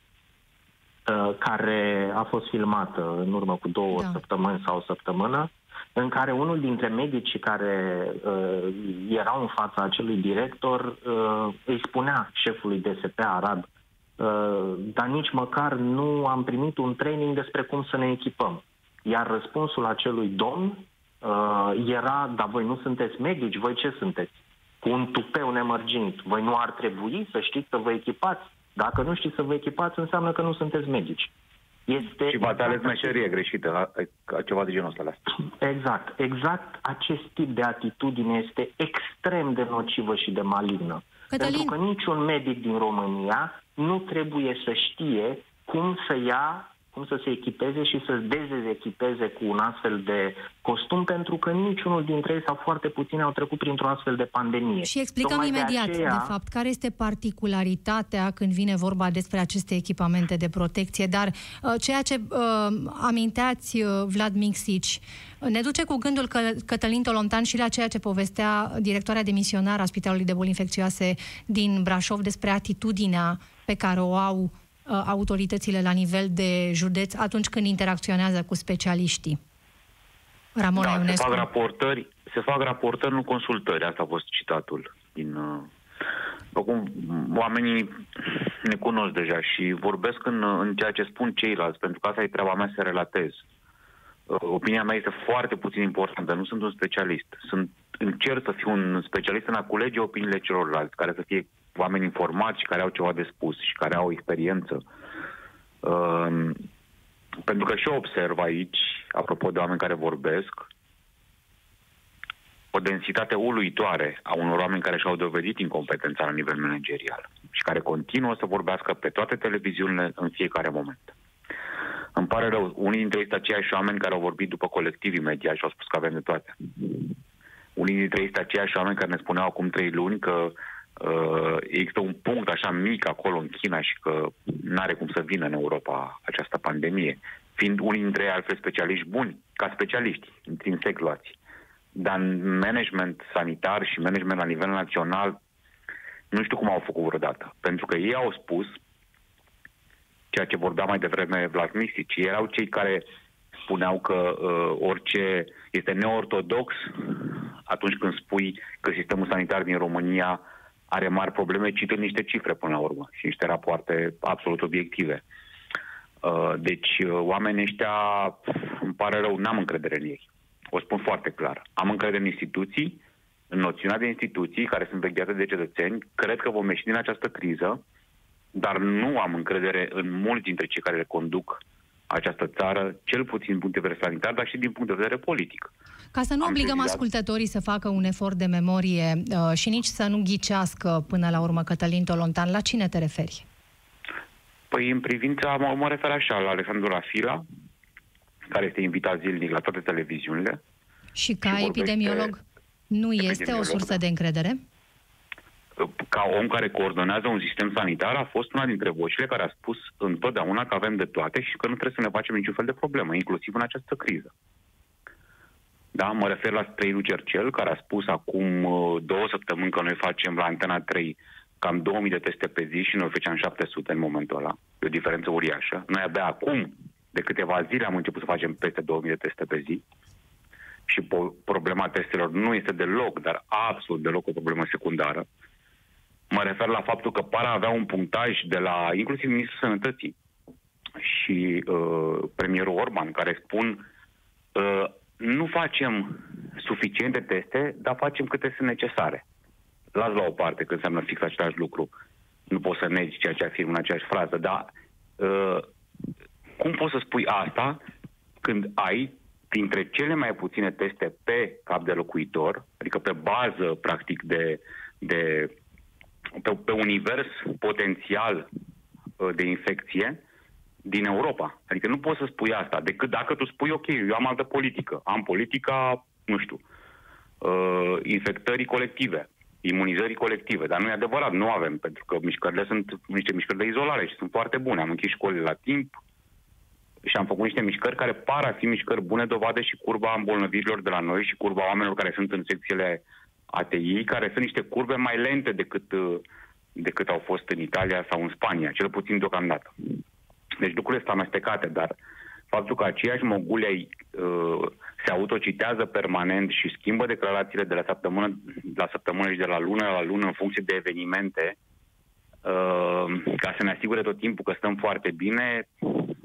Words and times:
uh, 1.08 1.36
care 1.38 2.12
a 2.16 2.24
fost 2.24 2.50
filmată 2.50 3.16
în 3.26 3.34
urmă 3.34 3.56
cu 3.56 3.68
două 3.68 4.02
da. 4.02 4.10
săptămâni 4.12 4.62
sau 4.66 4.78
o 4.78 4.82
săptămână, 4.82 5.50
în 5.94 6.10
care 6.10 6.32
unul 6.32 6.60
dintre 6.60 6.88
medicii 6.88 7.40
care 7.40 8.08
uh, 8.26 8.74
erau 9.10 9.42
în 9.42 9.48
fața 9.48 9.82
acelui 9.84 10.18
director 10.18 10.82
uh, 10.86 11.54
îi 11.66 11.82
spunea 11.88 12.30
șefului 12.34 12.80
DSP 12.80 13.20
Arad 13.20 13.68
Uh, 14.16 14.74
dar 14.94 15.08
nici 15.08 15.32
măcar 15.32 15.74
nu 15.74 16.26
am 16.26 16.44
primit 16.44 16.78
un 16.78 16.96
training 16.96 17.36
despre 17.36 17.62
cum 17.62 17.84
să 17.90 17.98
ne 17.98 18.12
echipăm. 18.12 18.64
Iar 19.04 19.28
răspunsul 19.28 19.86
acelui 19.86 20.28
domn 20.28 20.78
uh, 21.20 21.84
era, 21.88 22.32
dar 22.36 22.48
voi 22.50 22.66
nu 22.66 22.80
sunteți 22.82 23.22
medici, 23.22 23.58
voi 23.58 23.74
ce 23.74 23.96
sunteți? 23.98 24.32
Cu 24.80 24.90
un 24.90 25.12
tupeu 25.12 25.52
nemărginit. 25.52 26.20
Voi 26.20 26.42
nu 26.44 26.56
ar 26.56 26.72
trebui 26.72 27.28
să 27.32 27.40
știți 27.40 27.70
să 27.70 27.78
vă 27.78 27.92
echipați? 27.92 28.42
Dacă 28.74 29.02
nu 29.02 29.16
știți 29.16 29.36
să 29.36 29.42
vă 29.42 29.54
echipați, 29.54 30.00
înseamnă 30.00 30.32
că 30.32 30.42
nu 30.42 30.54
sunteți 30.54 30.90
medici. 30.90 31.32
Este 31.86 32.30
și 32.30 32.38
v-ați 32.38 32.62
ales 32.62 32.82
meșerie 32.82 33.28
greșită, 33.28 33.92
ceva 34.46 34.64
de 34.64 34.72
genul 34.72 34.88
ăsta. 34.88 35.18
Exact. 35.72 36.20
Exact 36.20 36.80
acest 36.82 37.24
tip 37.34 37.50
de 37.50 37.62
atitudine 37.62 38.44
este 38.46 38.70
extrem 38.76 39.54
de 39.54 39.68
nocivă 39.70 40.16
și 40.16 40.32
de 40.32 40.42
malignă. 40.42 41.04
Cătălin... 41.30 41.54
Pentru 41.54 41.76
că 41.76 41.84
niciun 41.84 42.24
medic 42.24 42.62
din 42.62 42.78
România 42.78 43.64
nu 43.74 44.00
trebuie 44.00 44.58
să 44.66 44.74
știe 44.74 45.38
cum 45.66 45.98
să 46.08 46.18
ia 46.26 46.73
cum 46.94 47.06
să 47.06 47.22
se 47.24 47.30
echipeze 47.30 47.84
și 47.84 48.02
să 48.06 48.14
dezechipeze 48.14 49.26
cu 49.28 49.46
un 49.46 49.58
astfel 49.58 50.02
de 50.06 50.36
costum, 50.62 51.04
pentru 51.04 51.38
că 51.38 51.52
niciunul 51.52 52.04
dintre 52.04 52.34
ei 52.34 52.44
sau 52.46 52.60
foarte 52.64 52.88
puțini 52.88 53.22
au 53.22 53.32
trecut 53.32 53.58
printr-o 53.58 53.88
astfel 53.88 54.16
de 54.16 54.24
pandemie. 54.24 54.84
Și 54.84 55.00
explicăm 55.00 55.30
Tocmai 55.30 55.48
imediat, 55.48 55.86
de, 55.86 55.92
aceea... 55.92 56.12
de 56.12 56.26
fapt, 56.28 56.48
care 56.48 56.70
este 56.70 56.90
particularitatea 56.90 58.32
când 58.32 58.52
vine 58.52 58.76
vorba 58.76 59.10
despre 59.10 59.40
aceste 59.40 59.76
echipamente 59.76 60.36
de 60.36 60.50
protecție, 60.50 61.06
dar 61.06 61.28
uh, 61.28 61.74
ceea 61.82 62.02
ce 62.02 62.22
uh, 62.30 62.92
aminteați 63.02 63.82
uh, 63.82 63.90
Vlad 64.08 64.36
Mixici, 64.36 65.00
ne 65.40 65.62
duce 65.62 65.84
cu 65.84 65.98
gândul 65.98 66.28
că 66.28 66.40
Cătălin 66.66 67.04
Tolontan 67.04 67.44
și 67.44 67.58
la 67.58 67.68
ceea 67.68 67.88
ce 67.88 68.00
povestea 68.00 68.72
directoarea 68.80 69.24
de 69.24 69.32
misionar 69.32 69.80
a 69.80 69.86
Spitalului 69.86 70.26
de 70.26 70.34
Boli 70.34 70.48
Infecțioase 70.48 71.16
din 71.46 71.84
Brașov 71.84 72.20
despre 72.20 72.50
atitudinea 72.50 73.38
pe 73.66 73.74
care 73.74 74.00
o 74.00 74.16
au 74.16 74.42
Uh, 74.44 74.63
autoritățile 75.06 75.82
la 75.82 75.92
nivel 75.92 76.28
de 76.32 76.72
județ 76.74 77.14
atunci 77.16 77.50
când 77.50 77.66
interacționează 77.66 78.44
cu 78.44 78.56
specialiștii? 78.56 79.40
Ramona 80.54 80.86
da, 80.86 80.92
Ionescu. 80.92 81.16
se 81.16 81.24
fac 81.24 81.36
raportări, 81.36 82.08
se 82.34 82.42
fac 82.42 82.62
raportări, 82.62 83.14
nu 83.14 83.24
consultări. 83.24 83.84
Asta 83.84 84.04
a 84.04 84.06
fost 84.06 84.26
citatul 84.30 84.96
din... 85.14 85.36
Uh, 85.36 85.62
acum, 86.54 86.92
oamenii 87.36 87.90
ne 88.64 88.76
cunosc 88.76 89.14
deja 89.14 89.42
și 89.42 89.76
vorbesc 89.80 90.26
în, 90.26 90.44
în 90.60 90.76
ceea 90.76 90.92
ce 90.92 91.04
spun 91.04 91.32
ceilalți, 91.34 91.80
pentru 91.80 92.00
că 92.00 92.08
asta 92.08 92.24
e 92.24 92.28
treaba 92.28 92.54
mea 92.54 92.72
să 92.76 92.82
relatez. 92.82 93.32
Uh, 94.24 94.38
opinia 94.40 94.84
mea 94.84 94.96
este 94.96 95.12
foarte 95.26 95.56
puțin 95.56 95.82
importantă, 95.82 96.34
nu 96.34 96.46
sunt 96.46 96.62
un 96.62 96.72
specialist. 96.72 97.26
Sunt, 97.50 97.70
încerc 98.00 98.44
să 98.46 98.52
fiu 98.52 98.72
un 98.72 99.02
specialist 99.06 99.48
în 99.48 99.54
a 99.54 99.64
culege 99.64 100.00
opiniile 100.00 100.40
celorlalți, 100.40 100.96
care 100.96 101.14
să 101.16 101.24
fie 101.26 101.48
oameni 101.76 102.04
informați 102.04 102.60
și 102.60 102.66
care 102.66 102.82
au 102.82 102.90
ceva 102.90 103.14
de 103.14 103.30
spus 103.34 103.60
și 103.60 103.74
care 103.74 103.96
au 103.96 104.12
experiență. 104.12 104.84
Uh, 105.80 106.50
pentru 107.46 107.66
că 107.66 107.76
și 107.76 107.90
eu 107.90 107.96
observ 107.96 108.40
aici, 108.40 108.78
apropo 109.12 109.52
de 109.52 109.60
oameni 109.60 109.80
care 109.80 109.94
vorbesc, 109.94 110.68
o 112.72 112.80
densitate 112.80 113.36
uluitoare 113.36 114.20
a 114.24 114.34
unor 114.36 114.60
oameni 114.60 114.82
care 114.82 114.98
și-au 114.98 115.16
dovedit 115.16 115.60
incompetența 115.60 116.26
la 116.26 116.32
nivel 116.32 116.56
managerial 116.56 117.30
și 117.52 117.62
care 117.62 117.80
continuă 117.80 118.36
să 118.40 118.46
vorbească 118.46 118.94
pe 118.94 119.10
toate 119.10 119.36
televiziunile 119.36 120.12
în 120.16 120.30
fiecare 120.30 120.70
moment. 120.70 121.16
Îmi 122.14 122.28
pare 122.28 122.48
rău, 122.48 122.74
unii 122.76 123.00
dintre 123.00 123.20
ei 123.20 123.28
sunt 123.28 123.40
aceiași 123.42 123.74
oameni 123.74 124.00
care 124.00 124.14
au 124.14 124.20
vorbit 124.20 124.50
după 124.50 124.68
colectivii 124.68 125.20
media 125.20 125.54
și 125.54 125.64
au 125.64 125.70
spus 125.70 125.88
că 125.88 125.98
avem 125.98 126.14
de 126.14 126.20
toate. 126.20 126.56
Unii 127.74 127.96
dintre 127.96 128.22
ei 128.22 128.30
sunt 128.34 128.46
aceiași 128.46 128.78
oameni 128.78 128.96
care 128.96 129.12
ne 129.12 129.18
spuneau 129.18 129.48
acum 129.48 129.70
trei 129.70 129.92
luni 129.92 130.20
că 130.20 130.32
uh, 130.32 130.52
există 131.60 132.00
un 132.00 132.14
punct 132.14 132.48
așa 132.48 132.72
mic 132.72 133.08
acolo 133.08 133.38
în 133.38 133.48
China 133.48 133.82
și 133.82 134.00
că 134.02 134.26
nu 134.64 134.82
are 134.82 134.94
cum 134.94 135.08
să 135.14 135.22
vină 135.26 135.46
în 135.46 135.54
Europa 135.54 136.20
această 136.24 136.58
pandemie, 136.58 137.20
fiind 137.54 137.80
unii 137.80 138.02
dintre 138.02 138.24
ei 138.24 138.30
altfel 138.30 138.56
specialiști 138.56 139.08
buni, 139.08 139.38
ca 139.54 139.70
specialiști, 139.74 140.30
intrinsec 140.44 141.00
luați. 141.00 141.32
Dar 141.92 142.20
în 142.20 142.58
management 142.58 143.22
sanitar 143.34 143.86
și 143.86 144.00
management 144.00 144.40
la 144.40 144.46
nivel 144.46 144.70
național, 144.70 145.42
nu 146.30 146.44
știu 146.44 146.58
cum 146.58 146.70
au 146.70 146.82
făcut 146.86 147.04
vreodată. 147.04 147.56
Pentru 147.60 147.86
că 147.86 147.98
ei 147.98 148.16
au 148.16 148.32
spus, 148.32 148.66
ceea 150.30 150.46
ce 150.46 150.58
vorbea 150.58 150.86
mai 150.86 151.00
devreme 151.00 151.48
Vlad 151.48 151.70
Misici, 151.74 152.16
erau 152.16 152.46
cei 152.46 152.68
care 152.68 153.04
spuneau 153.64 154.00
că 154.00 154.14
uh, 154.14 154.78
orice 154.80 155.46
este 155.72 155.92
neortodox 155.92 156.74
atunci 157.64 157.98
când 157.98 158.14
spui 158.14 158.62
că 158.82 158.92
sistemul 158.96 159.28
sanitar 159.30 159.64
din 159.64 159.78
România 159.78 160.42
are 160.96 161.08
mari 161.08 161.32
probleme, 161.32 161.72
citând 161.72 162.00
niște 162.00 162.24
cifre 162.24 162.54
până 162.54 162.74
la 162.74 162.80
urmă 162.80 163.10
și 163.12 163.26
niște 163.26 163.46
rapoarte 163.46 164.16
absolut 164.20 164.62
obiective. 164.62 165.24
Uh, 166.22 166.54
deci, 166.58 166.98
uh, 167.00 167.12
oamenii 167.12 167.64
ăștia, 167.64 167.94
îmi 168.82 168.94
pare 168.94 169.20
rău, 169.20 169.38
n-am 169.38 169.58
încredere 169.58 169.98
în 170.00 170.06
ei. 170.06 170.30
O 170.70 170.80
spun 170.80 170.98
foarte 170.98 171.30
clar. 171.30 171.62
Am 171.74 171.90
încredere 171.90 172.20
în 172.20 172.26
instituții, 172.26 173.02
în 173.48 173.60
noțiunea 173.60 173.98
de 173.98 174.08
instituții 174.08 174.66
care 174.66 174.88
sunt 174.90 175.02
vegheate 175.02 175.34
de 175.34 175.46
cetățeni. 175.46 175.98
Cred 176.16 176.40
că 176.40 176.50
vom 176.50 176.70
ieși 176.70 176.84
din 176.84 176.96
această 176.96 177.28
criză, 177.28 177.86
dar 178.52 178.78
nu 178.78 179.20
am 179.20 179.34
încredere 179.36 179.88
în 179.92 180.12
mulți 180.12 180.44
dintre 180.44 180.66
cei 180.66 180.82
care 180.82 180.98
le 180.98 181.14
conduc 181.16 181.58
această 182.08 182.48
țară, 182.48 182.96
cel 183.04 183.26
puțin 183.26 183.48
din 183.48 183.60
punct 183.60 183.74
de 183.76 183.82
vedere 183.88 184.00
sanitar, 184.04 184.34
dar 184.34 184.48
și 184.48 184.58
din 184.58 184.72
punct 184.72 184.90
de 184.90 185.02
vedere 185.02 185.18
politic. 185.18 185.72
Ca 186.16 186.22
să 186.22 186.34
nu 186.34 186.44
Am 186.44 186.50
obligăm 186.50 186.78
sezizat... 186.78 186.94
ascultătorii 186.94 187.46
să 187.46 187.60
facă 187.60 187.90
un 187.90 188.04
efort 188.04 188.38
de 188.38 188.46
memorie 188.46 189.14
uh, 189.16 189.58
și 189.58 189.70
nici 189.70 189.86
să 189.86 190.08
nu 190.08 190.22
ghicească 190.24 191.06
până 191.08 191.30
la 191.30 191.40
urmă 191.40 191.64
Cătălin 191.64 192.04
Tolontan, 192.04 192.52
la 192.52 192.62
cine 192.62 192.88
te 192.88 192.98
referi? 192.98 193.46
Păi 194.68 194.90
în 194.90 195.00
privința, 195.00 195.56
mă, 195.56 195.76
mă 195.78 195.88
refer 195.88 196.12
așa, 196.12 196.38
la 196.40 196.50
Alexandru 196.50 196.88
Rafila, 196.88 197.46
care 198.50 198.66
este 198.66 198.82
invitat 198.82 199.20
zilnic 199.20 199.50
la 199.50 199.60
toate 199.60 199.80
televiziunile. 199.80 200.64
Și 201.14 201.34
ca 201.34 201.58
și 201.58 201.66
epidemiolog, 201.66 202.44
nu 202.88 203.14
epidemiolog, 203.14 203.32
este 203.32 203.52
o 203.52 203.64
sursă 203.64 203.94
da. 203.94 203.98
de 203.98 204.08
încredere? 204.08 204.60
ca 206.10 206.24
om 206.40 206.48
care 206.48 206.70
coordonează 206.70 207.28
un 207.28 207.40
sistem 207.40 207.72
sanitar, 207.76 208.16
a 208.16 208.26
fost 208.26 208.54
una 208.54 208.66
dintre 208.66 208.90
vocile 208.90 209.26
care 209.26 209.44
a 209.44 209.56
spus 209.58 209.78
întotdeauna 209.98 210.66
că 210.66 210.74
avem 210.74 210.96
de 210.96 211.06
toate 211.06 211.42
și 211.42 211.58
că 211.58 211.68
nu 211.68 211.74
trebuie 211.74 211.96
să 211.96 212.02
ne 212.02 212.16
facem 212.18 212.36
niciun 212.36 212.54
fel 212.54 212.66
de 212.66 212.80
problemă, 212.82 213.16
inclusiv 213.16 213.56
în 213.56 213.62
această 213.62 213.96
criză. 213.96 214.36
Da, 215.96 216.08
mă 216.12 216.28
refer 216.28 216.52
la 216.52 216.68
Străilu 216.72 217.02
Cercel, 217.02 217.52
care 217.52 217.70
a 217.70 217.82
spus 217.84 218.08
acum 218.08 218.64
uh, 218.64 219.02
două 219.04 219.28
săptămâni 219.30 219.72
că 219.72 219.82
noi 219.82 219.96
facem 219.96 220.36
la 220.36 220.44
Antena 220.44 220.80
3 220.80 221.18
cam 221.60 221.82
2000 221.82 222.10
de 222.10 222.18
teste 222.18 222.48
pe 222.48 222.68
zi 222.72 222.82
și 222.90 222.96
noi 222.96 223.10
făceam 223.12 223.36
700 223.36 223.92
în 223.92 224.00
momentul 224.00 224.38
ăla. 224.38 224.54
E 224.80 224.86
o 224.86 224.98
diferență 224.98 225.30
uriașă. 225.30 225.84
Noi 225.88 226.04
abia 226.06 226.26
acum, 226.26 226.74
de 227.10 227.22
câteva 227.22 227.68
zile, 227.70 227.86
am 227.86 227.96
început 227.96 228.22
să 228.22 228.32
facem 228.32 228.54
peste 228.54 228.82
2000 228.82 229.10
de 229.10 229.16
teste 229.26 229.46
pe 229.46 229.64
zi. 229.66 229.84
Și 230.86 231.02
po- 231.02 231.34
problema 231.46 231.90
testelor 231.90 232.32
nu 232.32 232.54
este 232.54 232.74
deloc, 232.74 233.20
dar 233.20 233.46
absolut 233.48 234.02
deloc 234.02 234.28
o 234.28 234.32
problemă 234.32 234.66
secundară. 234.72 235.26
Mă 236.30 236.42
refer 236.44 236.68
la 236.68 236.82
faptul 236.82 237.12
că 237.12 237.22
para 237.22 237.52
avea 237.52 237.70
un 237.70 237.86
punctaj 237.86 238.32
de 238.48 238.58
la 238.58 238.90
inclusiv 238.94 239.30
Ministrul 239.30 239.60
Sănătății 239.62 240.16
și 241.00 241.64
uh, 241.68 242.30
premierul 242.36 242.78
Orban, 242.78 243.12
care 243.12 243.42
spun 243.44 243.92
uh, 244.52 244.86
nu 245.18 245.46
facem 245.46 246.20
suficiente 246.58 247.20
teste, 247.22 247.76
dar 247.78 247.96
facem 248.00 248.26
câte 248.26 248.54
sunt 248.58 248.68
necesare. 248.68 249.26
Las 249.92 250.14
la 250.14 250.24
o 250.28 250.32
parte 250.32 250.64
că 250.64 250.74
înseamnă 250.74 251.02
fix 251.02 251.22
același 251.22 251.58
lucru. 251.58 251.90
nu 252.44 252.60
poți 252.60 252.80
să 252.80 252.88
negi 252.88 253.18
ceea 253.18 253.34
ce 253.34 253.44
afirm 253.44 253.70
în 253.70 253.76
aceeași 253.76 254.06
frază, 254.06 254.38
dar 254.38 254.66
uh, 255.16 255.58
cum 256.58 256.72
poți 256.72 256.92
să 256.92 257.02
spui 257.06 257.26
asta 257.26 257.78
când 258.42 258.72
ai 258.74 259.14
dintre 259.50 259.90
cele 259.90 260.16
mai 260.16 260.36
puține 260.36 260.72
teste 260.72 261.14
pe 261.24 261.60
cap 261.64 261.84
de 261.86 261.92
locuitor, 261.92 262.66
adică 262.78 263.00
pe 263.00 263.12
bază, 263.12 263.74
practic, 263.82 264.22
de, 264.22 264.60
de 264.98 265.50
pe, 266.42 266.58
pe 266.66 266.72
univers 266.72 267.28
potențial 267.60 268.50
uh, 269.16 269.30
de 269.36 269.44
infecție 269.44 270.24
din 270.86 271.06
Europa. 271.06 271.62
Adică 271.68 271.88
nu 271.88 271.98
poți 271.98 272.20
să 272.20 272.26
spui 272.30 272.54
asta, 272.54 272.82
decât 272.82 273.10
dacă 273.10 273.36
tu 273.36 273.46
spui, 273.46 273.70
ok, 273.70 273.88
eu 273.88 274.16
am 274.16 274.28
altă 274.28 274.44
politică. 274.44 275.02
Am 275.04 275.24
politica, 275.24 276.06
nu 276.26 276.38
știu, 276.38 276.60
uh, 277.38 277.98
infectării 278.04 278.66
colective, 278.66 279.30
imunizării 279.62 280.16
colective. 280.16 280.68
Dar 280.68 280.82
nu 280.82 280.88
e 280.88 280.92
adevărat, 280.92 281.32
nu 281.32 281.50
avem, 281.50 281.78
pentru 281.78 282.06
că 282.06 282.18
mișcările 282.22 282.66
sunt 282.66 283.00
niște 283.08 283.34
mișcări 283.34 283.58
de 283.58 283.66
izolare 283.66 284.08
și 284.08 284.16
sunt 284.16 284.32
foarte 284.32 284.58
bune. 284.58 284.82
Am 284.82 284.90
închis 284.90 285.12
școlile 285.12 285.42
la 285.42 285.54
timp 285.54 286.04
și 287.04 287.16
am 287.16 287.26
făcut 287.26 287.44
niște 287.44 287.62
mișcări 287.62 287.96
care 287.96 288.14
par 288.14 288.46
a 288.46 288.54
fi 288.54 288.66
mișcări 288.66 289.02
bune, 289.02 289.26
dovadă 289.26 289.62
și 289.62 289.76
curba 289.76 290.14
îmbolnăvirilor 290.18 290.82
de 290.82 290.90
la 290.90 291.00
noi 291.00 291.24
și 291.24 291.36
curba 291.36 291.66
oamenilor 291.66 291.96
care 291.96 292.12
sunt 292.16 292.32
în 292.32 292.44
secțiile 292.48 293.04
ATI, 293.46 294.04
care 294.04 294.30
sunt 294.32 294.44
niște 294.44 294.62
curbe 294.62 294.96
mai 294.96 295.18
lente 295.18 295.52
decât, 295.52 295.92
uh, 295.92 296.16
decât 296.72 297.08
au 297.08 297.22
fost 297.26 297.50
în 297.50 297.60
Italia 297.60 298.06
sau 298.10 298.22
în 298.22 298.32
Spania, 298.36 298.72
cel 298.72 298.90
puțin 298.90 299.18
deocamdată. 299.18 299.74
Deci 300.60 300.76
lucrurile 300.76 301.04
sunt 301.04 301.18
amestecate, 301.18 301.68
dar 301.68 301.96
faptul 302.56 302.76
că 302.76 302.84
aceiași 302.84 303.24
mogulei 303.24 303.90
uh, 303.90 304.68
se 305.06 305.12
autocitează 305.12 305.86
permanent 305.86 306.50
și 306.50 306.76
schimbă 306.78 307.06
declarațiile 307.06 307.64
de 307.64 307.74
la 307.74 307.84
săptămână 307.86 308.28
la 308.76 308.88
săptămână 308.92 309.32
și 309.32 309.38
de 309.38 309.46
la 309.46 309.60
lună 309.60 309.86
la 309.86 310.04
lună 310.04 310.26
în 310.26 310.32
funcție 310.42 310.64
de 310.66 310.76
evenimente, 310.76 311.58
uh, 312.42 313.06
ca 313.44 313.56
să 313.58 313.64
ne 313.64 313.72
asigure 313.76 314.02
tot 314.02 314.18
timpul 314.20 314.44
că 314.44 314.54
stăm 314.58 314.76
foarte 314.76 315.12
bine, 315.12 315.68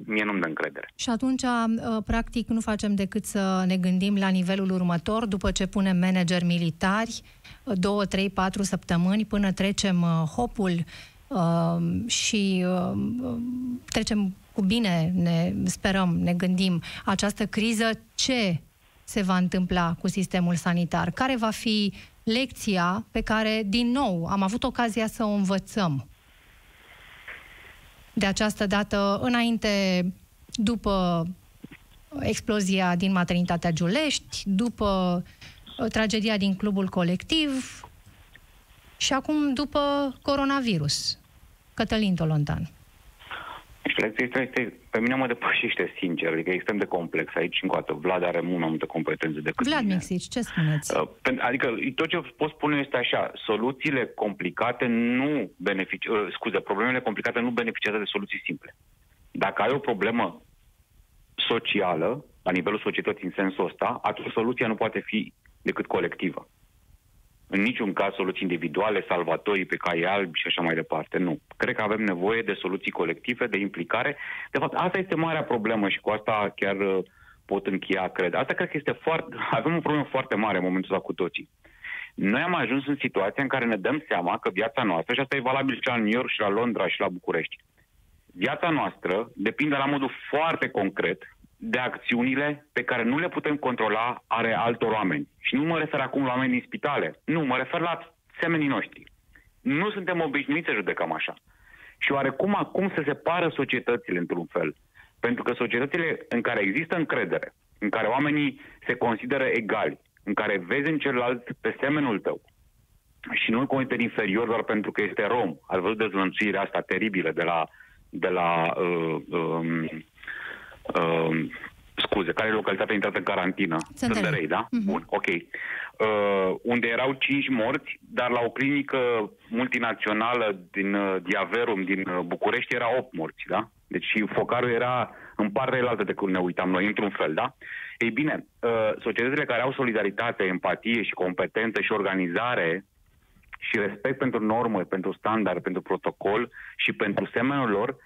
mie 0.06 0.24
nu-mi 0.24 0.40
dă 0.40 0.46
încredere. 0.46 0.88
Și 0.94 1.10
atunci, 1.10 1.42
uh, 1.42 2.02
practic, 2.06 2.48
nu 2.48 2.60
facem 2.60 2.94
decât 2.94 3.24
să 3.24 3.64
ne 3.66 3.76
gândim 3.76 4.16
la 4.16 4.28
nivelul 4.28 4.70
următor, 4.70 5.26
după 5.26 5.50
ce 5.50 5.66
punem 5.66 5.96
manageri 5.96 6.44
militari, 6.44 7.20
uh, 7.64 7.72
două, 7.76 8.04
trei, 8.04 8.30
patru 8.30 8.62
săptămâni, 8.62 9.24
până 9.24 9.52
trecem 9.52 9.96
uh, 11.28 11.36
hopul 11.36 12.04
și 12.06 12.66
trecem 13.84 14.34
cu 14.52 14.62
bine, 14.62 15.12
ne 15.14 15.52
sperăm, 15.64 16.18
ne 16.18 16.34
gândim, 16.34 16.82
această 17.04 17.46
criză, 17.46 17.90
ce 18.14 18.60
se 19.04 19.22
va 19.22 19.36
întâmpla 19.36 19.96
cu 20.00 20.08
sistemul 20.08 20.54
sanitar? 20.54 21.10
Care 21.10 21.36
va 21.36 21.50
fi 21.50 21.92
lecția 22.22 23.04
pe 23.10 23.20
care, 23.20 23.62
din 23.66 23.90
nou, 23.90 24.26
am 24.26 24.42
avut 24.42 24.64
ocazia 24.64 25.06
să 25.06 25.24
o 25.24 25.28
învățăm? 25.28 26.06
de 28.18 28.26
această 28.26 28.66
dată 28.66 29.18
înainte, 29.22 30.04
după 30.52 31.26
explozia 32.20 32.96
din 32.96 33.12
maternitatea 33.12 33.70
Giulești, 33.70 34.42
după 34.46 35.22
uh, 35.78 35.90
tragedia 35.90 36.36
din 36.36 36.54
clubul 36.54 36.88
colectiv 36.88 37.82
și 38.98 39.12
acum 39.12 39.54
după 39.54 40.14
coronavirus. 40.22 41.18
Cătălin 41.74 42.14
Tolontan. 42.14 42.70
Și 43.88 44.00
lecția 44.00 44.24
este, 44.26 44.40
este, 44.40 44.78
pe 44.90 45.00
mine 45.00 45.14
mă 45.14 45.26
depășește, 45.26 45.94
sincer, 45.98 46.32
adică 46.32 46.50
extrem 46.50 46.76
de 46.76 46.84
complex. 46.84 47.34
Aici, 47.34 47.58
încă 47.62 47.76
o 47.76 47.80
dată, 47.80 47.92
Vlad 47.92 48.22
are 48.22 48.40
mult 48.40 48.58
mai 48.58 48.68
multe 48.68 48.86
competențe 48.86 49.40
decât 49.40 49.66
Vlad 49.66 49.82
mine. 49.82 49.94
Mixici, 49.94 50.28
ce 50.28 50.40
spuneți? 50.40 50.96
Uh, 50.96 51.08
adică 51.38 51.74
tot 51.94 52.08
ce 52.08 52.16
pot 52.36 52.50
spune 52.50 52.76
este 52.78 52.96
așa, 52.96 53.30
soluțiile 53.34 54.06
complicate 54.06 54.86
nu 54.86 55.50
beneficiază, 55.56 56.18
uh, 56.18 56.32
scuze, 56.32 56.60
problemele 56.60 57.00
complicate 57.00 57.40
nu 57.40 57.50
beneficiază 57.50 57.98
de 57.98 58.04
soluții 58.12 58.42
simple. 58.44 58.76
Dacă 59.30 59.62
ai 59.62 59.72
o 59.72 59.78
problemă 59.78 60.42
socială, 61.48 62.24
la 62.42 62.50
nivelul 62.50 62.78
societății 62.78 63.24
în 63.24 63.32
sensul 63.36 63.64
ăsta, 63.64 63.98
atunci 64.02 64.32
soluția 64.32 64.66
nu 64.66 64.74
poate 64.74 65.00
fi 65.04 65.32
decât 65.62 65.86
colectivă. 65.86 66.48
În 67.50 67.62
niciun 67.62 67.92
caz 67.92 68.14
soluții 68.14 68.42
individuale, 68.42 69.04
salvatorii 69.08 69.64
pe 69.64 69.76
cai 69.76 70.00
albi 70.00 70.38
și 70.38 70.46
așa 70.46 70.62
mai 70.62 70.74
departe. 70.74 71.18
Nu. 71.18 71.38
Cred 71.56 71.74
că 71.74 71.82
avem 71.82 72.02
nevoie 72.02 72.42
de 72.42 72.58
soluții 72.60 72.90
colective, 72.90 73.46
de 73.46 73.58
implicare. 73.58 74.16
De 74.50 74.58
fapt, 74.58 74.74
asta 74.74 74.98
este 74.98 75.14
marea 75.14 75.42
problemă 75.42 75.88
și 75.88 76.00
cu 76.00 76.10
asta 76.10 76.52
chiar 76.56 76.76
uh, 76.76 77.04
pot 77.44 77.66
încheia, 77.66 78.08
cred. 78.08 78.34
Asta 78.34 78.54
cred 78.54 78.68
că 78.68 78.76
este 78.76 78.92
foarte... 78.92 79.36
Avem 79.58 79.76
o 79.76 79.80
problemă 79.80 80.06
foarte 80.10 80.34
mare 80.34 80.56
în 80.56 80.64
momentul 80.64 80.92
ăsta 80.92 81.04
cu 81.04 81.12
toții. 81.12 81.48
Noi 82.14 82.40
am 82.40 82.54
ajuns 82.54 82.86
în 82.86 82.96
situația 83.00 83.42
în 83.42 83.48
care 83.48 83.64
ne 83.64 83.76
dăm 83.76 84.04
seama 84.08 84.38
că 84.38 84.50
viața 84.50 84.82
noastră, 84.82 85.14
și 85.14 85.20
asta 85.20 85.36
e 85.36 85.50
valabil 85.50 85.74
și 85.74 85.88
la 85.88 85.96
New 85.96 86.16
York, 86.18 86.28
și 86.28 86.40
la 86.40 86.48
Londra, 86.48 86.88
și 86.88 87.00
la 87.00 87.08
București, 87.08 87.56
viața 88.34 88.70
noastră 88.70 89.30
depinde 89.34 89.76
la 89.76 89.84
modul 89.84 90.10
foarte 90.30 90.68
concret 90.68 91.22
de 91.60 91.78
acțiunile 91.78 92.66
pe 92.72 92.82
care 92.82 93.02
nu 93.02 93.18
le 93.18 93.28
putem 93.28 93.56
controla 93.56 94.24
are 94.26 94.54
altor 94.54 94.92
oameni. 94.92 95.28
Și 95.40 95.54
nu 95.54 95.62
mă 95.62 95.78
refer 95.78 96.00
acum 96.00 96.24
la 96.24 96.32
oameni 96.32 96.52
din 96.52 96.62
spitale. 96.66 97.20
Nu, 97.24 97.44
mă 97.44 97.56
refer 97.56 97.80
la 97.80 97.98
semenii 98.40 98.68
noștri. 98.68 99.04
Nu 99.60 99.90
suntem 99.90 100.20
obișnuiți 100.20 100.66
să 100.66 100.74
judecăm 100.74 101.12
așa. 101.12 101.34
Și 101.98 102.12
oarecum 102.12 102.54
acum 102.54 102.92
se 102.94 103.02
separă 103.04 103.48
societățile 103.48 104.18
într-un 104.18 104.46
fel. 104.46 104.74
Pentru 105.20 105.42
că 105.42 105.52
societățile 105.52 106.26
în 106.28 106.40
care 106.40 106.60
există 106.60 106.96
încredere, 106.96 107.54
în 107.78 107.88
care 107.88 108.06
oamenii 108.06 108.60
se 108.86 108.94
consideră 108.94 109.44
egali, 109.44 110.00
în 110.22 110.34
care 110.34 110.62
vezi 110.66 110.90
în 110.90 110.98
celălalt 110.98 111.42
pe 111.60 111.76
semenul 111.80 112.18
tău 112.18 112.40
și 113.32 113.50
nu-l 113.50 113.66
consideri 113.66 114.02
inferior 114.02 114.46
doar 114.46 114.62
pentru 114.62 114.92
că 114.92 115.02
este 115.02 115.26
rom. 115.26 115.56
Ați 115.66 115.80
văzut 115.80 115.98
dezvănțuirea 115.98 116.60
asta 116.60 116.80
teribilă 116.80 117.30
de 117.32 117.42
la, 117.42 117.64
de 118.08 118.28
la 118.28 118.72
uh, 118.76 119.16
uh, 119.28 119.88
uh, 120.94 121.46
scuze, 121.94 122.32
care 122.32 122.48
e 122.48 122.52
localitatea 122.52 122.94
intrată 122.94 123.18
în 123.18 123.24
carantină? 123.24 123.76
Sândărei, 123.94 124.46
da? 124.46 124.66
Uh-huh. 124.66 124.84
Bun, 124.84 125.04
ok. 125.06 125.26
Uh, 125.26 126.54
unde 126.62 126.86
erau 126.86 127.12
cinci 127.12 127.48
morți, 127.48 127.98
dar 128.00 128.30
la 128.30 128.40
o 128.44 128.50
clinică 128.50 128.98
multinațională 129.48 130.58
din 130.70 130.94
uh, 130.94 131.16
Diaverum, 131.22 131.82
din 131.82 132.08
uh, 132.08 132.18
București, 132.24 132.74
era 132.74 132.96
opt 132.98 133.16
morți, 133.16 133.44
da? 133.48 133.68
Deci 133.86 134.12
focarul 134.32 134.70
era 134.70 135.10
în 135.36 135.50
partea 135.50 135.88
altă 135.88 136.04
de 136.04 136.14
când 136.14 136.32
ne 136.32 136.38
uitam 136.38 136.70
noi, 136.70 136.86
într-un 136.86 137.10
fel, 137.10 137.34
da? 137.34 137.56
Ei 137.98 138.10
bine, 138.10 138.46
uh, 138.60 138.90
societățile 139.00 139.44
care 139.44 139.62
au 139.62 139.72
solidaritate, 139.72 140.44
empatie 140.44 141.02
și 141.02 141.10
competență 141.10 141.80
și 141.80 141.92
organizare 141.92 142.84
și 143.58 143.78
respect 143.78 144.18
pentru 144.18 144.44
normă, 144.44 144.84
pentru 144.84 145.12
standard, 145.12 145.62
pentru 145.62 145.82
protocol 145.82 146.50
și 146.76 146.92
pentru 146.92 147.26
semenul 147.32 147.70
lor, 147.70 147.96